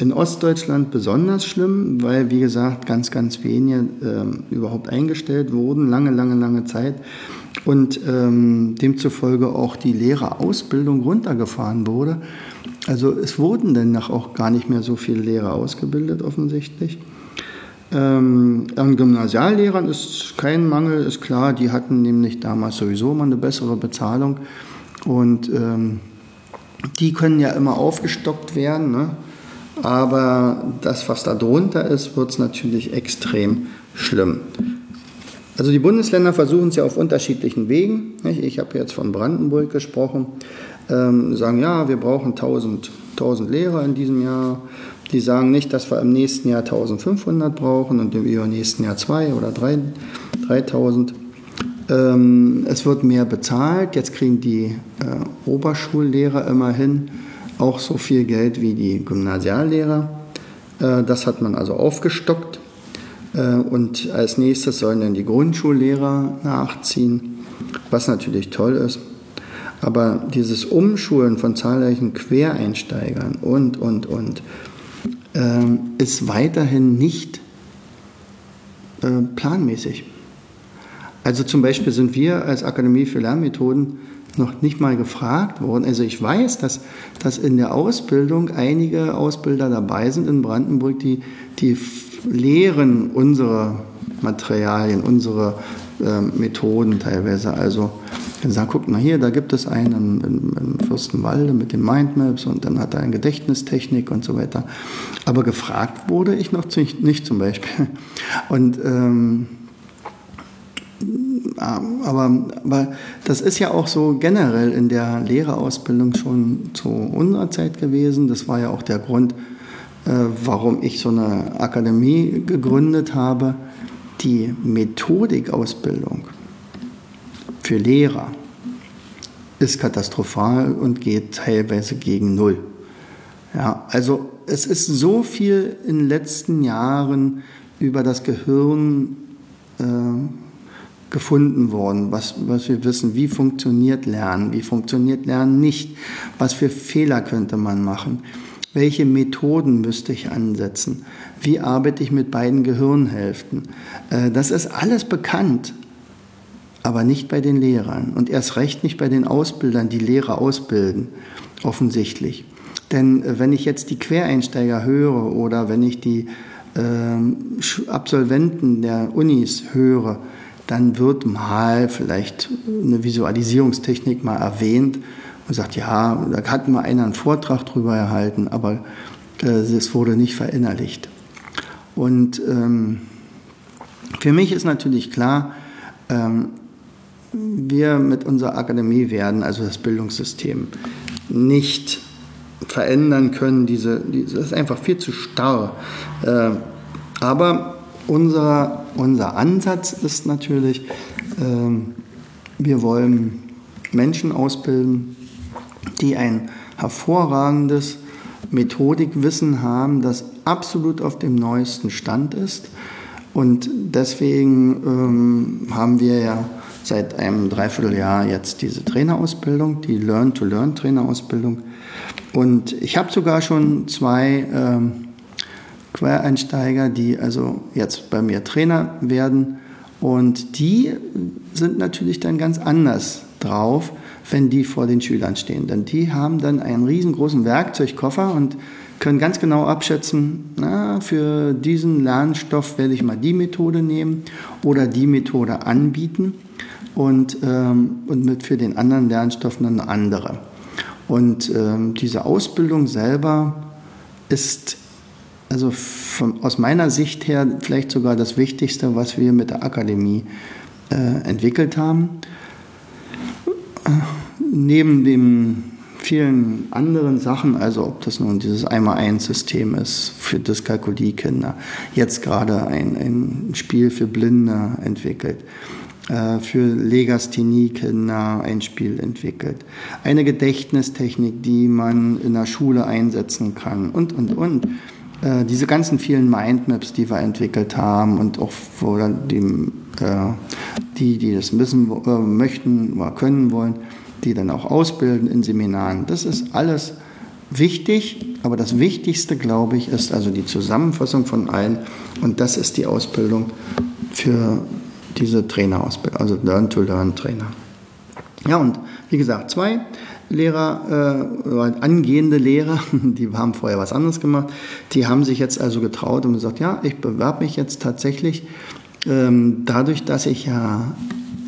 In 0.00 0.12
Ostdeutschland 0.12 0.92
besonders 0.92 1.44
schlimm, 1.44 2.00
weil, 2.02 2.30
wie 2.30 2.38
gesagt, 2.38 2.86
ganz, 2.86 3.10
ganz 3.10 3.42
wenige 3.42 3.84
äh, 4.00 4.54
überhaupt 4.54 4.88
eingestellt 4.88 5.52
wurden, 5.52 5.90
lange, 5.90 6.12
lange, 6.12 6.36
lange 6.36 6.64
Zeit. 6.64 6.94
Und 7.64 8.00
ähm, 8.06 8.76
demzufolge 8.80 9.48
auch 9.48 9.74
die 9.74 9.92
Lehrerausbildung 9.92 11.02
runtergefahren 11.02 11.88
wurde. 11.88 12.18
Also 12.86 13.10
es 13.10 13.40
wurden 13.40 13.74
dann 13.74 13.96
auch 13.96 14.34
gar 14.34 14.50
nicht 14.50 14.70
mehr 14.70 14.82
so 14.82 14.94
viele 14.94 15.20
Lehrer 15.20 15.52
ausgebildet, 15.54 16.22
offensichtlich. 16.22 16.98
Ähm, 17.90 18.68
an 18.76 18.96
Gymnasiallehrern 18.96 19.88
ist 19.88 20.34
kein 20.36 20.68
Mangel, 20.68 21.06
ist 21.06 21.20
klar, 21.20 21.52
die 21.52 21.72
hatten 21.72 22.02
nämlich 22.02 22.38
damals 22.38 22.76
sowieso 22.76 23.14
mal 23.14 23.24
eine 23.24 23.36
bessere 23.36 23.76
Bezahlung. 23.76 24.38
Und 25.04 25.48
ähm, 25.48 25.98
die 27.00 27.12
können 27.12 27.40
ja 27.40 27.50
immer 27.50 27.76
aufgestockt 27.76 28.54
werden. 28.54 28.92
Ne? 28.92 29.10
Aber 29.82 30.72
das, 30.80 31.08
was 31.08 31.22
da 31.22 31.34
drunter 31.34 31.86
ist, 31.86 32.16
wird 32.16 32.30
es 32.30 32.38
natürlich 32.38 32.92
extrem 32.92 33.68
schlimm. 33.94 34.40
Also 35.58 35.72
die 35.72 35.80
Bundesländer 35.80 36.32
versuchen 36.32 36.68
es 36.68 36.76
ja 36.76 36.84
auf 36.84 36.96
unterschiedlichen 36.96 37.68
Wegen. 37.68 38.14
Ich 38.24 38.60
habe 38.60 38.78
jetzt 38.78 38.92
von 38.92 39.10
Brandenburg 39.10 39.70
gesprochen. 39.70 40.26
Ähm, 40.88 41.36
sagen, 41.36 41.60
ja, 41.60 41.88
wir 41.88 41.96
brauchen 41.96 42.28
1000, 42.30 42.90
1000 43.12 43.50
Lehrer 43.50 43.84
in 43.84 43.94
diesem 43.94 44.22
Jahr. 44.22 44.62
Die 45.10 45.20
sagen 45.20 45.50
nicht, 45.50 45.72
dass 45.72 45.90
wir 45.90 46.00
im 46.00 46.10
nächsten 46.10 46.48
Jahr 46.48 46.60
1500 46.60 47.54
brauchen 47.54 47.98
und 47.98 48.14
im 48.14 48.24
übernächsten 48.24 48.84
Jahr 48.84 48.96
2 48.96 49.34
oder 49.34 49.50
3, 49.50 49.78
3000. 50.46 51.14
Ähm, 51.90 52.66
es 52.68 52.86
wird 52.86 53.02
mehr 53.02 53.24
bezahlt. 53.24 53.96
Jetzt 53.96 54.14
kriegen 54.14 54.40
die 54.40 54.76
äh, 55.00 55.50
Oberschullehrer 55.50 56.46
immerhin 56.46 57.10
auch 57.58 57.78
so 57.78 57.96
viel 57.98 58.24
Geld 58.24 58.60
wie 58.60 58.74
die 58.74 59.04
Gymnasiallehrer. 59.04 60.08
Äh, 60.80 61.02
das 61.02 61.26
hat 61.26 61.42
man 61.42 61.54
also 61.54 61.74
aufgestockt. 61.74 62.60
Äh, 63.34 63.54
und 63.54 64.10
als 64.10 64.38
nächstes 64.38 64.78
sollen 64.78 65.00
dann 65.00 65.14
die 65.14 65.24
Grundschullehrer 65.24 66.38
nachziehen, 66.42 67.44
was 67.90 68.08
natürlich 68.08 68.50
toll 68.50 68.74
ist. 68.74 69.00
Aber 69.80 70.26
dieses 70.34 70.64
Umschulen 70.64 71.38
von 71.38 71.54
zahlreichen 71.54 72.12
Quereinsteigern 72.12 73.36
und, 73.40 73.76
und, 73.76 74.06
und, 74.06 74.42
ähm, 75.34 75.92
ist 75.98 76.26
weiterhin 76.26 76.98
nicht 76.98 77.40
äh, 79.02 79.22
planmäßig. 79.36 80.04
Also 81.22 81.44
zum 81.44 81.62
Beispiel 81.62 81.92
sind 81.92 82.14
wir 82.14 82.44
als 82.44 82.64
Akademie 82.64 83.06
für 83.06 83.20
Lernmethoden 83.20 83.98
noch 84.38 84.62
nicht 84.62 84.80
mal 84.80 84.96
gefragt 84.96 85.60
worden. 85.60 85.84
Also 85.84 86.02
ich 86.02 86.20
weiß, 86.20 86.58
dass, 86.58 86.80
dass 87.22 87.38
in 87.38 87.56
der 87.56 87.74
Ausbildung 87.74 88.50
einige 88.50 89.14
Ausbilder 89.14 89.68
dabei 89.68 90.10
sind 90.10 90.28
in 90.28 90.42
Brandenburg, 90.42 90.98
die, 91.00 91.20
die 91.58 91.76
lehren 92.28 93.10
unsere 93.10 93.80
Materialien, 94.22 95.02
unsere 95.02 95.54
äh, 96.00 96.20
Methoden 96.20 96.98
teilweise. 96.98 97.54
Also 97.54 97.90
gesagt, 98.42 98.70
guck 98.70 98.88
mal 98.88 99.00
hier, 99.00 99.18
da 99.18 99.30
gibt 99.30 99.52
es 99.52 99.66
einen 99.66 100.20
in, 100.20 100.78
in 100.78 100.86
Fürstenwalde 100.86 101.52
mit 101.52 101.72
den 101.72 101.82
Mindmaps 101.82 102.46
und 102.46 102.64
dann 102.64 102.78
hat 102.78 102.94
er 102.94 103.00
eine 103.00 103.12
Gedächtnistechnik 103.12 104.10
und 104.10 104.24
so 104.24 104.36
weiter. 104.36 104.64
Aber 105.24 105.42
gefragt 105.42 106.08
wurde 106.08 106.34
ich 106.34 106.52
noch 106.52 106.64
nicht 107.00 107.26
zum 107.26 107.38
Beispiel. 107.38 107.88
Und 108.48 108.78
ähm, 108.84 109.46
aber, 111.56 112.46
aber 112.64 112.92
das 113.24 113.40
ist 113.40 113.58
ja 113.58 113.70
auch 113.70 113.86
so 113.86 114.18
generell 114.18 114.72
in 114.72 114.88
der 114.88 115.20
Lehrerausbildung 115.20 116.14
schon 116.14 116.70
zu 116.74 116.88
unserer 116.88 117.50
Zeit 117.50 117.78
gewesen. 117.78 118.28
Das 118.28 118.48
war 118.48 118.58
ja 118.58 118.70
auch 118.70 118.82
der 118.82 118.98
Grund, 118.98 119.32
äh, 120.06 120.10
warum 120.44 120.82
ich 120.82 121.00
so 121.00 121.10
eine 121.10 121.60
Akademie 121.60 122.42
gegründet 122.44 123.14
habe. 123.14 123.54
Die 124.20 124.54
Methodikausbildung 124.62 126.24
für 127.62 127.76
Lehrer 127.76 128.32
ist 129.58 129.80
katastrophal 129.80 130.72
und 130.72 131.00
geht 131.00 131.34
teilweise 131.34 131.96
gegen 131.96 132.34
Null. 132.34 132.58
Ja, 133.54 133.86
also 133.90 134.30
es 134.46 134.66
ist 134.66 134.86
so 134.86 135.22
viel 135.22 135.76
in 135.86 135.98
den 135.98 136.08
letzten 136.08 136.62
Jahren 136.62 137.42
über 137.80 138.02
das 138.02 138.22
Gehirn 138.22 139.16
äh, 139.78 139.84
gefunden 141.10 141.72
worden, 141.72 142.12
was, 142.12 142.34
was 142.46 142.68
wir 142.68 142.84
wissen, 142.84 143.14
wie 143.14 143.28
funktioniert 143.28 144.06
Lernen, 144.06 144.52
wie 144.52 144.62
funktioniert 144.62 145.26
Lernen 145.26 145.60
nicht, 145.60 145.96
was 146.38 146.52
für 146.52 146.68
Fehler 146.68 147.20
könnte 147.20 147.56
man 147.56 147.82
machen, 147.82 148.22
welche 148.74 149.04
Methoden 149.04 149.80
müsste 149.80 150.12
ich 150.12 150.30
ansetzen, 150.30 151.04
wie 151.40 151.60
arbeite 151.60 152.02
ich 152.02 152.12
mit 152.12 152.30
beiden 152.30 152.62
Gehirnhälften. 152.62 153.62
Äh, 154.10 154.30
das 154.30 154.50
ist 154.50 154.66
alles 154.66 155.04
bekannt, 155.04 155.72
aber 156.82 157.04
nicht 157.04 157.28
bei 157.28 157.40
den 157.40 157.56
Lehrern 157.56 158.12
und 158.14 158.28
erst 158.30 158.56
recht 158.56 158.84
nicht 158.84 158.98
bei 158.98 159.08
den 159.08 159.26
Ausbildern, 159.26 159.88
die 159.88 159.98
Lehrer 159.98 160.40
ausbilden, 160.40 161.08
offensichtlich. 161.62 162.44
Denn 162.92 163.22
äh, 163.22 163.38
wenn 163.38 163.52
ich 163.52 163.64
jetzt 163.64 163.90
die 163.90 163.98
Quereinsteiger 163.98 164.84
höre 164.84 165.32
oder 165.34 165.68
wenn 165.70 165.82
ich 165.82 166.00
die 166.00 166.26
äh, 166.74 167.90
Absolventen 167.90 168.82
der 168.82 169.10
Unis 169.14 169.64
höre, 169.72 170.20
dann 170.68 170.98
wird 170.98 171.24
mal 171.24 171.88
vielleicht 171.88 172.50
eine 172.66 173.02
Visualisierungstechnik 173.02 174.22
mal 174.22 174.36
erwähnt 174.36 174.98
und 175.48 175.54
sagt, 175.54 175.74
ja, 175.76 176.14
da 176.30 176.50
hat 176.50 176.68
mal 176.68 176.82
einer 176.82 177.04
einen 177.04 177.14
Vortrag 177.14 177.64
drüber 177.64 177.96
erhalten, 177.96 178.48
aber 178.48 178.84
äh, 179.42 179.46
es 179.46 179.94
wurde 179.94 180.14
nicht 180.14 180.36
verinnerlicht. 180.36 181.08
Und 181.96 182.40
ähm, 182.46 183.00
für 184.20 184.32
mich 184.32 184.52
ist 184.52 184.64
natürlich 184.64 185.10
klar, 185.10 185.54
ähm, 186.10 186.50
wir 187.32 187.98
mit 187.98 188.24
unserer 188.24 188.58
Akademie 188.58 189.10
werden, 189.10 189.42
also 189.42 189.64
das 189.64 189.78
Bildungssystem, 189.78 190.68
nicht 191.30 192.00
verändern 192.66 193.30
können. 193.30 193.66
Diese, 193.66 194.00
diese, 194.00 194.36
das 194.36 194.46
ist 194.46 194.54
einfach 194.54 194.78
viel 194.78 194.98
zu 194.98 195.12
starr. 195.12 195.76
Äh, 196.22 196.50
aber 197.20 197.77
unser, 198.08 198.86
unser 198.96 199.36
Ansatz 199.36 199.92
ist 199.92 200.26
natürlich, 200.26 200.86
ähm, 201.40 201.94
wir 202.58 202.82
wollen 202.82 203.44
Menschen 203.92 204.32
ausbilden, 204.32 205.16
die 206.00 206.16
ein 206.16 206.50
hervorragendes 206.76 207.98
Methodikwissen 208.50 209.62
haben, 209.62 210.02
das 210.02 210.24
absolut 210.44 211.00
auf 211.00 211.18
dem 211.18 211.34
neuesten 211.34 211.90
Stand 211.90 212.34
ist. 212.34 212.68
Und 213.34 213.68
deswegen 213.72 214.82
ähm, 214.84 215.66
haben 215.70 216.00
wir 216.00 216.18
ja 216.20 216.44
seit 216.82 217.18
einem 217.18 217.50
Dreivierteljahr 217.50 218.26
jetzt 218.26 218.62
diese 218.62 218.84
Trainerausbildung, 218.84 219.82
die 219.82 219.98
Learn-to-Learn-Trainerausbildung. 219.98 221.58
Und 222.32 222.72
ich 222.80 222.96
habe 222.96 223.12
sogar 223.12 223.42
schon 223.42 223.88
zwei 223.88 224.46
ähm, 224.52 225.07
Quereinsteiger, 225.98 226.88
die 226.88 227.18
also 227.18 227.60
jetzt 227.74 228.08
bei 228.10 228.22
mir 228.22 228.44
Trainer 228.44 228.94
werden. 229.00 229.58
Und 230.00 230.58
die 230.60 230.92
sind 231.54 231.76
natürlich 231.76 232.20
dann 232.20 232.38
ganz 232.38 232.58
anders 232.58 233.22
drauf, 233.40 233.92
wenn 234.30 234.48
die 234.48 234.62
vor 234.62 234.86
den 234.86 235.00
Schülern 235.00 235.34
stehen. 235.34 235.66
Denn 235.66 235.84
die 235.84 236.12
haben 236.12 236.38
dann 236.38 236.60
einen 236.60 236.86
riesengroßen 236.86 237.44
Werkzeugkoffer 237.44 238.32
und 238.32 238.56
können 239.00 239.18
ganz 239.18 239.40
genau 239.40 239.64
abschätzen, 239.64 240.50
na, 240.56 241.00
für 241.00 241.52
diesen 241.52 242.04
Lernstoff 242.04 242.78
werde 242.78 242.94
ich 242.94 243.02
mal 243.02 243.16
die 243.16 243.32
Methode 243.32 243.82
nehmen 243.82 244.22
oder 244.64 244.86
die 244.86 245.06
Methode 245.06 245.66
anbieten 245.66 246.34
und, 246.94 247.38
ähm, 247.42 248.00
und 248.06 248.24
mit 248.24 248.44
für 248.44 248.56
den 248.56 248.76
anderen 248.76 249.08
Lernstoff 249.08 249.58
eine 249.60 249.88
andere. 249.88 250.38
Und 251.08 251.50
ähm, 251.54 251.94
diese 251.94 252.24
Ausbildung 252.24 252.86
selber 252.86 253.64
ist 254.28 254.76
also 255.48 255.70
von, 255.70 256.42
aus 256.42 256.58
meiner 256.58 256.90
Sicht 256.90 257.26
her 257.26 257.46
vielleicht 257.60 257.90
sogar 257.90 258.16
das 258.16 258.36
Wichtigste, 258.36 258.94
was 258.94 259.18
wir 259.18 259.32
mit 259.32 259.50
der 259.50 259.62
Akademie 259.62 260.24
äh, 260.90 260.94
entwickelt 261.28 261.76
haben. 261.76 262.20
Äh, 263.84 263.90
neben 264.52 265.04
den 265.04 265.78
vielen 265.98 266.68
anderen 266.70 267.18
Sachen, 267.18 267.56
also 267.56 267.84
ob 267.84 268.00
das 268.02 268.20
nun 268.20 268.38
dieses 268.38 268.64
Einmal-Eins-System 268.64 269.74
ist 269.74 270.12
für 270.18 270.38
Dyskalkulie-Kinder, 270.38 271.56
jetzt 271.94 272.22
gerade 272.22 272.66
ein, 272.66 272.96
ein 272.96 273.50
Spiel 273.54 273.90
für 273.90 274.06
Blinde 274.06 274.78
entwickelt, 274.82 275.44
äh, 276.08 276.38
für 276.38 276.64
Legasthenie-Kinder 276.64 278.40
ein 278.42 278.62
Spiel 278.62 279.00
entwickelt, 279.00 279.64
eine 280.04 280.24
Gedächtnistechnik, 280.24 281.42
die 281.42 281.68
man 281.68 282.20
in 282.20 282.34
der 282.34 282.46
Schule 282.46 282.86
einsetzen 282.86 283.54
kann 283.54 283.90
und, 283.90 284.12
und, 284.12 284.36
und. 284.36 284.66
Äh, 285.20 285.44
diese 285.44 285.66
ganzen 285.66 285.98
vielen 285.98 286.30
Mindmaps, 286.30 286.92
die 286.92 287.10
wir 287.10 287.18
entwickelt 287.18 287.76
haben 287.76 288.18
und 288.18 288.38
auch 288.38 288.52
wo 288.80 288.96
dann 288.96 289.26
die, 289.28 289.36
äh, 289.36 290.32
die, 290.96 291.18
die 291.18 291.34
das 291.34 291.58
wissen 291.58 291.90
äh, 291.90 292.10
möchten 292.10 292.92
oder 292.94 293.10
können 293.10 293.50
wollen, 293.50 293.74
die 294.24 294.34
dann 294.34 294.50
auch 294.50 294.64
ausbilden 294.64 295.28
in 295.28 295.42
Seminaren. 295.42 296.06
Das 296.06 296.24
ist 296.24 296.54
alles 296.54 296.94
wichtig, 297.50 298.36
aber 298.42 298.56
das 298.56 298.78
Wichtigste, 298.78 299.36
glaube 299.36 299.76
ich, 299.76 299.88
ist 299.88 300.12
also 300.12 300.30
die 300.30 300.44
Zusammenfassung 300.44 301.26
von 301.26 301.50
allen 301.50 301.78
und 302.20 302.38
das 302.40 302.56
ist 302.56 302.76
die 302.76 302.86
Ausbildung 302.86 303.46
für 304.12 304.62
diese 305.16 305.48
Trainerausbildung, 305.48 306.20
also 306.20 306.38
Learn-to-Learn-Trainer. 306.40 307.46
Ja, 308.46 308.58
und 308.58 308.78
wie 309.10 309.18
gesagt, 309.18 309.50
zwei 309.50 309.80
Lehrer, 310.30 311.30
äh, 311.46 311.80
angehende 311.80 312.36
Lehrer, 312.36 312.80
die 312.92 313.28
haben 313.32 313.54
vorher 313.54 313.78
was 313.78 313.92
anderes 313.92 314.20
gemacht, 314.20 314.48
die 314.92 315.06
haben 315.06 315.24
sich 315.24 315.38
jetzt 315.38 315.60
also 315.60 315.80
getraut 315.80 316.26
und 316.26 316.34
gesagt, 316.34 316.60
ja, 316.60 316.80
ich 316.82 316.96
bewerbe 316.96 317.44
mich 317.44 317.56
jetzt 317.56 317.82
tatsächlich 317.82 318.44
ähm, 319.06 319.62
dadurch, 319.64 320.04
dass 320.04 320.26
ich 320.26 320.46
ja 320.46 320.92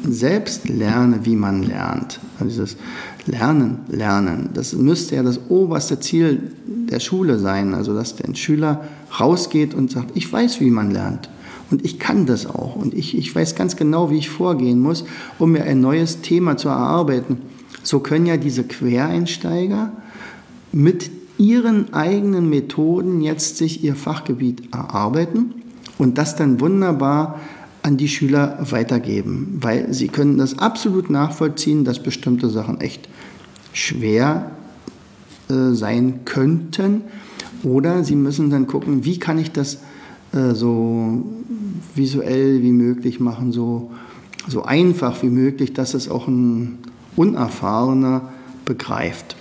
selbst 0.08 0.68
lerne, 0.68 1.20
wie 1.24 1.36
man 1.36 1.62
lernt. 1.62 2.20
Also 2.38 2.50
dieses 2.50 2.76
Lernen, 3.26 3.80
Lernen, 3.88 4.50
das 4.54 4.72
müsste 4.72 5.16
ja 5.16 5.22
das 5.22 5.40
oberste 5.48 6.00
Ziel 6.00 6.52
der 6.66 7.00
Schule 7.00 7.38
sein, 7.38 7.74
also 7.74 7.94
dass 7.94 8.16
der 8.16 8.34
Schüler 8.34 8.84
rausgeht 9.18 9.74
und 9.74 9.90
sagt, 9.90 10.12
ich 10.14 10.32
weiß, 10.32 10.60
wie 10.60 10.70
man 10.70 10.90
lernt. 10.90 11.28
Und 11.70 11.84
ich 11.84 11.98
kann 11.98 12.26
das 12.26 12.46
auch. 12.46 12.76
Und 12.76 12.94
ich, 12.94 13.16
ich 13.16 13.34
weiß 13.34 13.54
ganz 13.54 13.76
genau, 13.76 14.10
wie 14.10 14.18
ich 14.18 14.28
vorgehen 14.28 14.80
muss, 14.80 15.04
um 15.38 15.52
mir 15.52 15.64
ein 15.64 15.80
neues 15.80 16.20
Thema 16.20 16.56
zu 16.56 16.68
erarbeiten. 16.68 17.38
So 17.82 18.00
können 18.00 18.26
ja 18.26 18.36
diese 18.36 18.64
Quereinsteiger 18.64 19.92
mit 20.72 21.10
ihren 21.38 21.94
eigenen 21.94 22.50
Methoden 22.50 23.22
jetzt 23.22 23.56
sich 23.56 23.82
ihr 23.82 23.96
Fachgebiet 23.96 24.74
erarbeiten 24.74 25.54
und 25.98 26.18
das 26.18 26.36
dann 26.36 26.60
wunderbar 26.60 27.40
an 27.82 27.96
die 27.96 28.08
Schüler 28.08 28.58
weitergeben, 28.60 29.58
weil 29.60 29.92
sie 29.94 30.08
können 30.08 30.36
das 30.36 30.58
absolut 30.58 31.08
nachvollziehen, 31.08 31.84
dass 31.84 32.02
bestimmte 32.02 32.50
Sachen 32.50 32.80
echt 32.80 33.08
schwer 33.72 34.50
äh, 35.48 35.72
sein 35.72 36.20
könnten. 36.24 37.02
Oder 37.62 38.04
sie 38.04 38.16
müssen 38.16 38.50
dann 38.50 38.66
gucken, 38.66 39.04
wie 39.04 39.18
kann 39.18 39.38
ich 39.38 39.52
das 39.52 39.78
äh, 40.32 40.54
so 40.54 41.24
visuell 41.94 42.62
wie 42.62 42.72
möglich 42.72 43.20
machen, 43.20 43.52
so, 43.52 43.90
so 44.46 44.62
einfach 44.62 45.22
wie 45.22 45.30
möglich, 45.30 45.72
dass 45.72 45.94
es 45.94 46.08
auch 46.08 46.28
ein 46.28 46.78
Unerfahrener 47.16 48.30
begreift. 48.64 49.36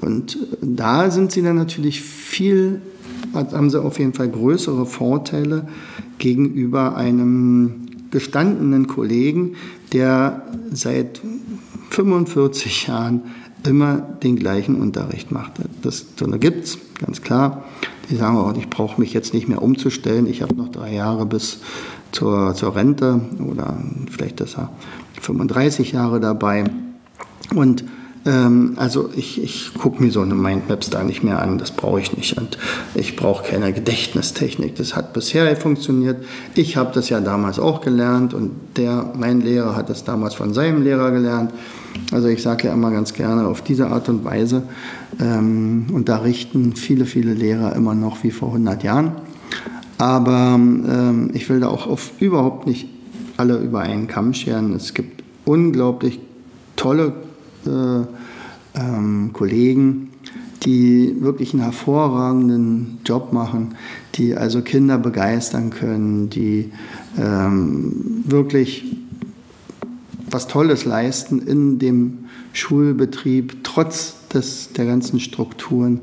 Und 0.00 0.38
da 0.62 1.10
sind 1.10 1.32
sie 1.32 1.42
dann 1.42 1.56
natürlich 1.56 2.00
viel, 2.00 2.80
haben 3.34 3.70
sie 3.70 3.82
auf 3.82 3.98
jeden 3.98 4.14
Fall 4.14 4.28
größere 4.28 4.86
Vorteile 4.86 5.68
gegenüber 6.18 6.96
einem 6.96 7.86
gestandenen 8.10 8.86
Kollegen, 8.86 9.56
der 9.92 10.46
seit 10.72 11.20
45 11.90 12.86
Jahren 12.86 13.22
immer 13.66 13.98
den 13.98 14.36
gleichen 14.36 14.76
Unterricht 14.76 15.30
macht. 15.32 15.52
Das 15.82 16.06
gibt 16.40 16.64
es, 16.64 16.78
ganz 16.98 17.20
klar. 17.22 17.64
Die 18.08 18.16
sagen, 18.16 18.38
oh, 18.38 18.52
ich 18.58 18.68
brauche 18.68 19.00
mich 19.00 19.12
jetzt 19.12 19.34
nicht 19.34 19.48
mehr 19.48 19.62
umzustellen. 19.62 20.26
Ich 20.26 20.42
habe 20.42 20.54
noch 20.54 20.68
drei 20.68 20.94
Jahre 20.94 21.26
bis 21.26 21.60
zur, 22.10 22.54
zur 22.54 22.74
Rente 22.74 23.20
oder 23.46 23.78
vielleicht 24.10 24.40
das 24.40 24.56
35 25.20 25.92
Jahre 25.92 26.20
dabei. 26.20 26.64
Und 27.54 27.84
ähm, 28.26 28.74
also 28.76 29.10
ich, 29.16 29.42
ich 29.42 29.72
gucke 29.74 30.02
mir 30.02 30.10
so 30.10 30.20
eine 30.20 30.34
Mindmaps 30.34 30.90
da 30.90 31.02
nicht 31.02 31.22
mehr 31.22 31.40
an, 31.40 31.58
das 31.58 31.70
brauche 31.70 32.00
ich 32.00 32.16
nicht. 32.16 32.36
Und 32.36 32.58
ich 32.94 33.16
brauche 33.16 33.48
keine 33.48 33.72
Gedächtnistechnik. 33.72 34.76
Das 34.76 34.94
hat 34.94 35.12
bisher 35.12 35.54
funktioniert. 35.56 36.24
Ich 36.54 36.76
habe 36.76 36.92
das 36.92 37.08
ja 37.08 37.20
damals 37.20 37.58
auch 37.58 37.80
gelernt 37.80 38.34
und 38.34 38.50
der, 38.76 39.12
mein 39.16 39.40
Lehrer 39.40 39.74
hat 39.74 39.88
das 39.88 40.04
damals 40.04 40.34
von 40.34 40.52
seinem 40.52 40.82
Lehrer 40.82 41.10
gelernt. 41.10 41.52
Also 42.12 42.28
ich 42.28 42.42
sage 42.42 42.68
ja 42.68 42.74
immer 42.74 42.90
ganz 42.90 43.14
gerne 43.14 43.46
auf 43.46 43.62
diese 43.62 43.88
Art 43.88 44.08
und 44.08 44.24
Weise 44.24 44.62
ähm, 45.20 45.86
unterrichten 45.92 46.74
viele, 46.76 47.04
viele 47.04 47.34
Lehrer 47.34 47.74
immer 47.74 47.94
noch 47.94 48.22
wie 48.22 48.30
vor 48.30 48.48
100 48.48 48.82
Jahren. 48.84 49.12
Aber 49.98 50.54
ähm, 50.54 51.30
ich 51.34 51.48
will 51.48 51.60
da 51.60 51.68
auch 51.68 51.86
auf 51.86 52.12
überhaupt 52.20 52.66
nicht 52.66 52.88
alle 53.40 53.56
über 53.56 53.80
einen 53.80 54.06
Kamm 54.06 54.34
scheren. 54.34 54.74
Es 54.74 54.92
gibt 54.92 55.24
unglaublich 55.46 56.20
tolle 56.76 57.14
äh, 57.66 58.78
ähm, 58.78 59.30
Kollegen, 59.32 60.10
die 60.62 61.16
wirklich 61.20 61.54
einen 61.54 61.62
hervorragenden 61.62 62.98
Job 63.06 63.32
machen, 63.32 63.76
die 64.16 64.36
also 64.36 64.60
Kinder 64.60 64.98
begeistern 64.98 65.70
können, 65.70 66.28
die 66.28 66.70
ähm, 67.18 68.24
wirklich 68.26 68.84
was 70.30 70.46
Tolles 70.46 70.84
leisten 70.84 71.40
in 71.40 71.78
dem 71.78 72.26
Schulbetrieb, 72.52 73.64
trotz 73.64 74.28
des, 74.28 74.72
der 74.74 74.84
ganzen 74.84 75.18
Strukturen. 75.18 76.00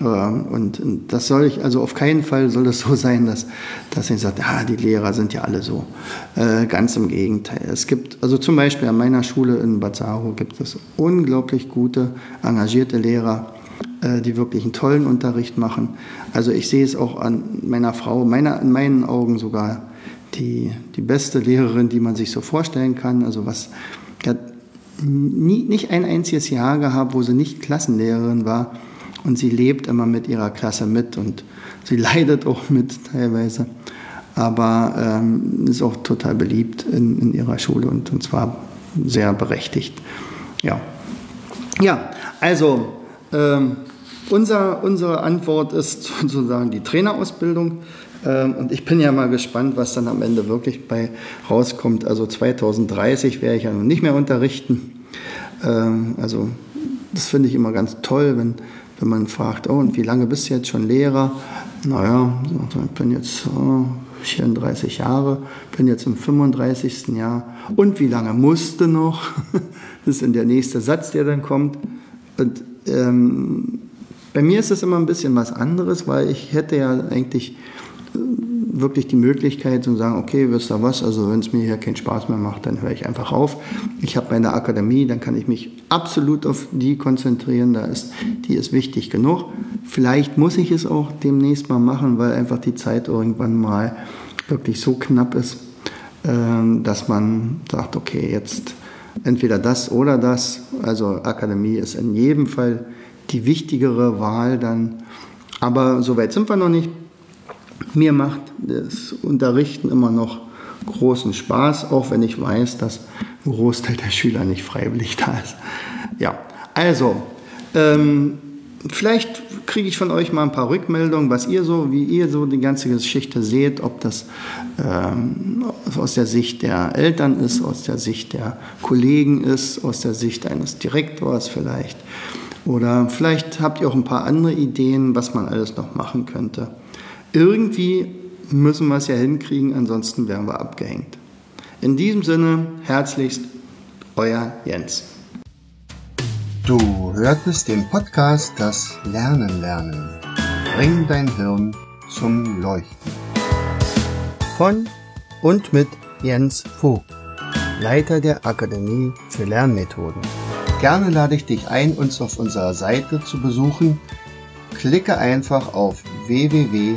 Und 0.00 0.80
das 1.08 1.28
soll 1.28 1.44
ich, 1.44 1.62
also 1.62 1.80
auf 1.80 1.94
keinen 1.94 2.24
Fall 2.24 2.50
soll 2.50 2.64
das 2.64 2.80
so 2.80 2.94
sein, 2.94 3.26
dass, 3.26 3.46
dass 3.90 4.10
ich 4.10 4.20
sage, 4.20 4.42
ah, 4.44 4.64
die 4.64 4.76
Lehrer 4.76 5.12
sind 5.12 5.32
ja 5.32 5.42
alle 5.42 5.62
so. 5.62 5.84
Äh, 6.34 6.66
ganz 6.66 6.96
im 6.96 7.08
Gegenteil. 7.08 7.68
Es 7.72 7.86
gibt, 7.86 8.18
also 8.22 8.36
zum 8.38 8.56
Beispiel 8.56 8.88
an 8.88 8.96
meiner 8.96 9.22
Schule 9.22 9.56
in 9.58 9.78
Bazaro 9.78 10.32
gibt 10.32 10.60
es 10.60 10.76
unglaublich 10.96 11.68
gute, 11.68 12.10
engagierte 12.42 12.98
Lehrer, 12.98 13.54
äh, 14.02 14.20
die 14.20 14.36
wirklich 14.36 14.64
einen 14.64 14.72
tollen 14.72 15.06
Unterricht 15.06 15.58
machen. 15.58 15.90
Also 16.32 16.50
ich 16.50 16.68
sehe 16.68 16.84
es 16.84 16.96
auch 16.96 17.20
an 17.20 17.60
meiner 17.62 17.94
Frau, 17.94 18.24
meiner, 18.24 18.60
in 18.60 18.72
meinen 18.72 19.04
Augen 19.04 19.38
sogar 19.38 19.82
die, 20.34 20.72
die 20.96 21.02
beste 21.02 21.38
Lehrerin, 21.38 21.88
die 21.88 22.00
man 22.00 22.16
sich 22.16 22.32
so 22.32 22.40
vorstellen 22.40 22.96
kann. 22.96 23.22
Also 23.22 23.46
was, 23.46 23.68
hat 24.26 24.38
nie, 25.02 25.62
nicht 25.62 25.90
ein 25.90 26.04
einziges 26.04 26.50
Jahr 26.50 26.78
gehabt, 26.78 27.14
wo 27.14 27.22
sie 27.22 27.34
nicht 27.34 27.62
Klassenlehrerin 27.62 28.44
war 28.44 28.72
und 29.24 29.38
sie 29.38 29.50
lebt 29.50 29.86
immer 29.86 30.06
mit 30.06 30.28
ihrer 30.28 30.50
Klasse 30.50 30.86
mit 30.86 31.16
und 31.16 31.44
sie 31.84 31.96
leidet 31.96 32.46
auch 32.46 32.70
mit 32.70 33.12
teilweise. 33.12 33.66
Aber 34.36 34.94
ähm, 34.98 35.66
ist 35.68 35.82
auch 35.82 35.96
total 36.02 36.34
beliebt 36.34 36.84
in, 36.90 37.20
in 37.20 37.34
ihrer 37.34 37.58
Schule 37.58 37.86
und, 37.86 38.12
und 38.12 38.22
zwar 38.22 38.56
sehr 39.04 39.32
berechtigt. 39.32 39.94
Ja, 40.62 40.80
ja 41.80 42.10
also 42.40 42.94
ähm, 43.32 43.76
unser, 44.30 44.82
unsere 44.82 45.20
Antwort 45.22 45.72
ist 45.72 46.04
sozusagen 46.20 46.70
die 46.70 46.80
Trainerausbildung. 46.80 47.78
Ähm, 48.26 48.54
und 48.54 48.72
ich 48.72 48.84
bin 48.84 49.00
ja 49.00 49.12
mal 49.12 49.28
gespannt, 49.28 49.76
was 49.76 49.94
dann 49.94 50.08
am 50.08 50.22
Ende 50.22 50.48
wirklich 50.48 50.88
bei 50.88 51.10
rauskommt. 51.48 52.04
Also 52.04 52.26
2030 52.26 53.42
werde 53.42 53.56
ich 53.56 53.64
ja 53.64 53.72
nicht 53.72 54.02
mehr 54.02 54.14
unterrichten. 54.14 55.04
Ähm, 55.62 56.16
also 56.20 56.48
das 57.12 57.26
finde 57.26 57.48
ich 57.48 57.54
immer 57.54 57.72
ganz 57.72 57.98
toll, 58.02 58.36
wenn 58.36 58.54
wenn 59.00 59.08
man 59.08 59.26
fragt, 59.26 59.68
oh, 59.68 59.78
und 59.78 59.96
wie 59.96 60.02
lange 60.02 60.26
bist 60.26 60.48
du 60.48 60.54
jetzt 60.54 60.68
schon 60.68 60.86
Lehrer? 60.86 61.32
Naja, 61.86 62.42
ich 62.70 62.90
bin 62.90 63.10
jetzt 63.10 63.46
oh, 63.48 63.86
34 64.22 64.98
Jahre, 64.98 65.42
bin 65.76 65.86
jetzt 65.86 66.06
im 66.06 66.16
35. 66.16 67.08
Jahr. 67.08 67.54
Und 67.76 68.00
wie 68.00 68.08
lange 68.08 68.32
musste 68.32 68.88
noch? 68.88 69.22
Das 70.06 70.16
ist 70.16 70.22
dann 70.22 70.34
der 70.34 70.44
nächste 70.44 70.82
Satz, 70.82 71.12
der 71.12 71.24
dann 71.24 71.40
kommt. 71.40 71.78
Und 72.36 72.62
ähm, 72.86 73.78
bei 74.34 74.42
mir 74.42 74.60
ist 74.60 74.70
es 74.70 74.82
immer 74.82 74.98
ein 74.98 75.06
bisschen 75.06 75.34
was 75.34 75.50
anderes, 75.50 76.06
weil 76.06 76.28
ich 76.28 76.52
hätte 76.52 76.76
ja 76.76 76.90
eigentlich 77.08 77.56
wirklich 78.80 79.06
die 79.06 79.16
Möglichkeit 79.16 79.84
zu 79.84 79.94
sagen, 79.94 80.18
okay, 80.18 80.50
wisst 80.50 80.70
ihr 80.70 80.82
was, 80.82 81.02
also 81.02 81.30
wenn 81.30 81.40
es 81.40 81.52
mir 81.52 81.62
hier 81.62 81.76
keinen 81.76 81.96
Spaß 81.96 82.28
mehr 82.28 82.38
macht, 82.38 82.66
dann 82.66 82.82
höre 82.82 82.90
ich 82.90 83.06
einfach 83.06 83.30
auf. 83.30 83.56
Ich 84.00 84.16
habe 84.16 84.26
meine 84.30 84.52
Akademie, 84.52 85.06
dann 85.06 85.20
kann 85.20 85.36
ich 85.36 85.46
mich 85.46 85.70
absolut 85.88 86.44
auf 86.44 86.66
die 86.72 86.98
konzentrieren, 86.98 87.72
da 87.72 87.84
ist, 87.84 88.12
die 88.48 88.54
ist 88.54 88.72
wichtig 88.72 89.10
genug. 89.10 89.44
Vielleicht 89.84 90.38
muss 90.38 90.56
ich 90.56 90.72
es 90.72 90.86
auch 90.86 91.12
demnächst 91.12 91.68
mal 91.68 91.78
machen, 91.78 92.18
weil 92.18 92.32
einfach 92.32 92.58
die 92.58 92.74
Zeit 92.74 93.06
irgendwann 93.06 93.56
mal 93.56 93.96
wirklich 94.48 94.80
so 94.80 94.94
knapp 94.94 95.36
ist, 95.36 95.58
ähm, 96.24 96.82
dass 96.82 97.08
man 97.08 97.60
sagt, 97.70 97.94
okay, 97.96 98.28
jetzt 98.30 98.74
entweder 99.22 99.58
das 99.58 99.90
oder 99.92 100.18
das. 100.18 100.62
Also 100.82 101.22
Akademie 101.22 101.76
ist 101.76 101.94
in 101.94 102.14
jedem 102.14 102.46
Fall 102.46 102.86
die 103.30 103.46
wichtigere 103.46 104.18
Wahl 104.18 104.58
dann. 104.58 105.02
Aber 105.60 106.02
so 106.02 106.16
weit 106.16 106.32
sind 106.32 106.48
wir 106.48 106.56
noch 106.56 106.68
nicht. 106.68 106.90
Mir 107.94 108.12
macht 108.12 108.40
das 108.58 109.12
Unterrichten 109.22 109.88
immer 109.88 110.10
noch 110.10 110.40
großen 110.86 111.32
Spaß, 111.32 111.90
auch 111.92 112.10
wenn 112.10 112.22
ich 112.22 112.40
weiß, 112.40 112.78
dass 112.78 113.00
ein 113.46 113.52
Großteil 113.52 113.96
der 113.96 114.10
Schüler 114.10 114.44
nicht 114.44 114.64
freiwillig 114.64 115.16
da 115.16 115.38
ist. 115.38 115.54
Ja, 116.18 116.38
also, 116.74 117.22
ähm, 117.74 118.38
vielleicht 118.90 119.42
kriege 119.66 119.88
ich 119.88 119.96
von 119.96 120.10
euch 120.10 120.32
mal 120.32 120.42
ein 120.42 120.52
paar 120.52 120.68
Rückmeldungen, 120.68 121.30
was 121.30 121.46
ihr 121.46 121.64
so, 121.64 121.90
wie 121.90 122.04
ihr 122.04 122.28
so 122.28 122.46
die 122.46 122.60
ganze 122.60 122.88
Geschichte 122.88 123.42
seht, 123.42 123.80
ob 123.80 124.00
das 124.00 124.26
ähm, 124.84 125.64
aus 125.96 126.14
der 126.14 126.26
Sicht 126.26 126.62
der 126.62 126.96
Eltern 126.96 127.40
ist, 127.40 127.64
aus 127.64 127.84
der 127.84 127.98
Sicht 127.98 128.32
der 128.32 128.58
Kollegen 128.82 129.44
ist, 129.44 129.84
aus 129.84 130.00
der 130.00 130.14
Sicht 130.14 130.46
eines 130.46 130.78
Direktors 130.78 131.48
vielleicht. 131.48 131.96
Oder 132.66 133.08
vielleicht 133.08 133.60
habt 133.60 133.80
ihr 133.80 133.88
auch 133.88 133.94
ein 133.94 134.04
paar 134.04 134.24
andere 134.24 134.52
Ideen, 134.52 135.14
was 135.14 135.34
man 135.34 135.48
alles 135.48 135.76
noch 135.76 135.94
machen 135.94 136.26
könnte 136.26 136.68
irgendwie 137.34 138.14
müssen 138.50 138.86
wir 138.86 138.96
es 138.96 139.08
ja 139.08 139.16
hinkriegen, 139.16 139.74
ansonsten 139.74 140.28
werden 140.28 140.46
wir 140.46 140.60
abgehängt. 140.60 141.18
In 141.80 141.96
diesem 141.96 142.22
Sinne, 142.22 142.66
herzlichst, 142.84 143.42
euer 144.14 144.52
Jens. 144.64 145.02
Du 146.64 146.78
hörtest 147.12 147.66
den 147.66 147.90
Podcast 147.90 148.52
Das 148.56 148.96
Lernen 149.04 149.60
lernen. 149.60 150.08
Bring 150.76 151.06
dein 151.08 151.28
Hirn 151.36 151.76
zum 152.08 152.62
Leuchten. 152.62 153.12
Von 154.56 154.88
und 155.42 155.72
mit 155.72 155.88
Jens 156.22 156.62
Vogt, 156.62 157.04
Leiter 157.80 158.20
der 158.20 158.46
Akademie 158.46 159.12
für 159.28 159.44
Lernmethoden. 159.44 160.22
Gerne 160.80 161.10
lade 161.10 161.34
ich 161.34 161.44
dich 161.44 161.66
ein, 161.66 161.94
uns 161.94 162.20
auf 162.20 162.38
unserer 162.38 162.74
Seite 162.74 163.20
zu 163.24 163.40
besuchen. 163.42 164.00
Klicke 164.78 165.18
einfach 165.18 165.74
auf 165.74 166.00
www 166.28 166.96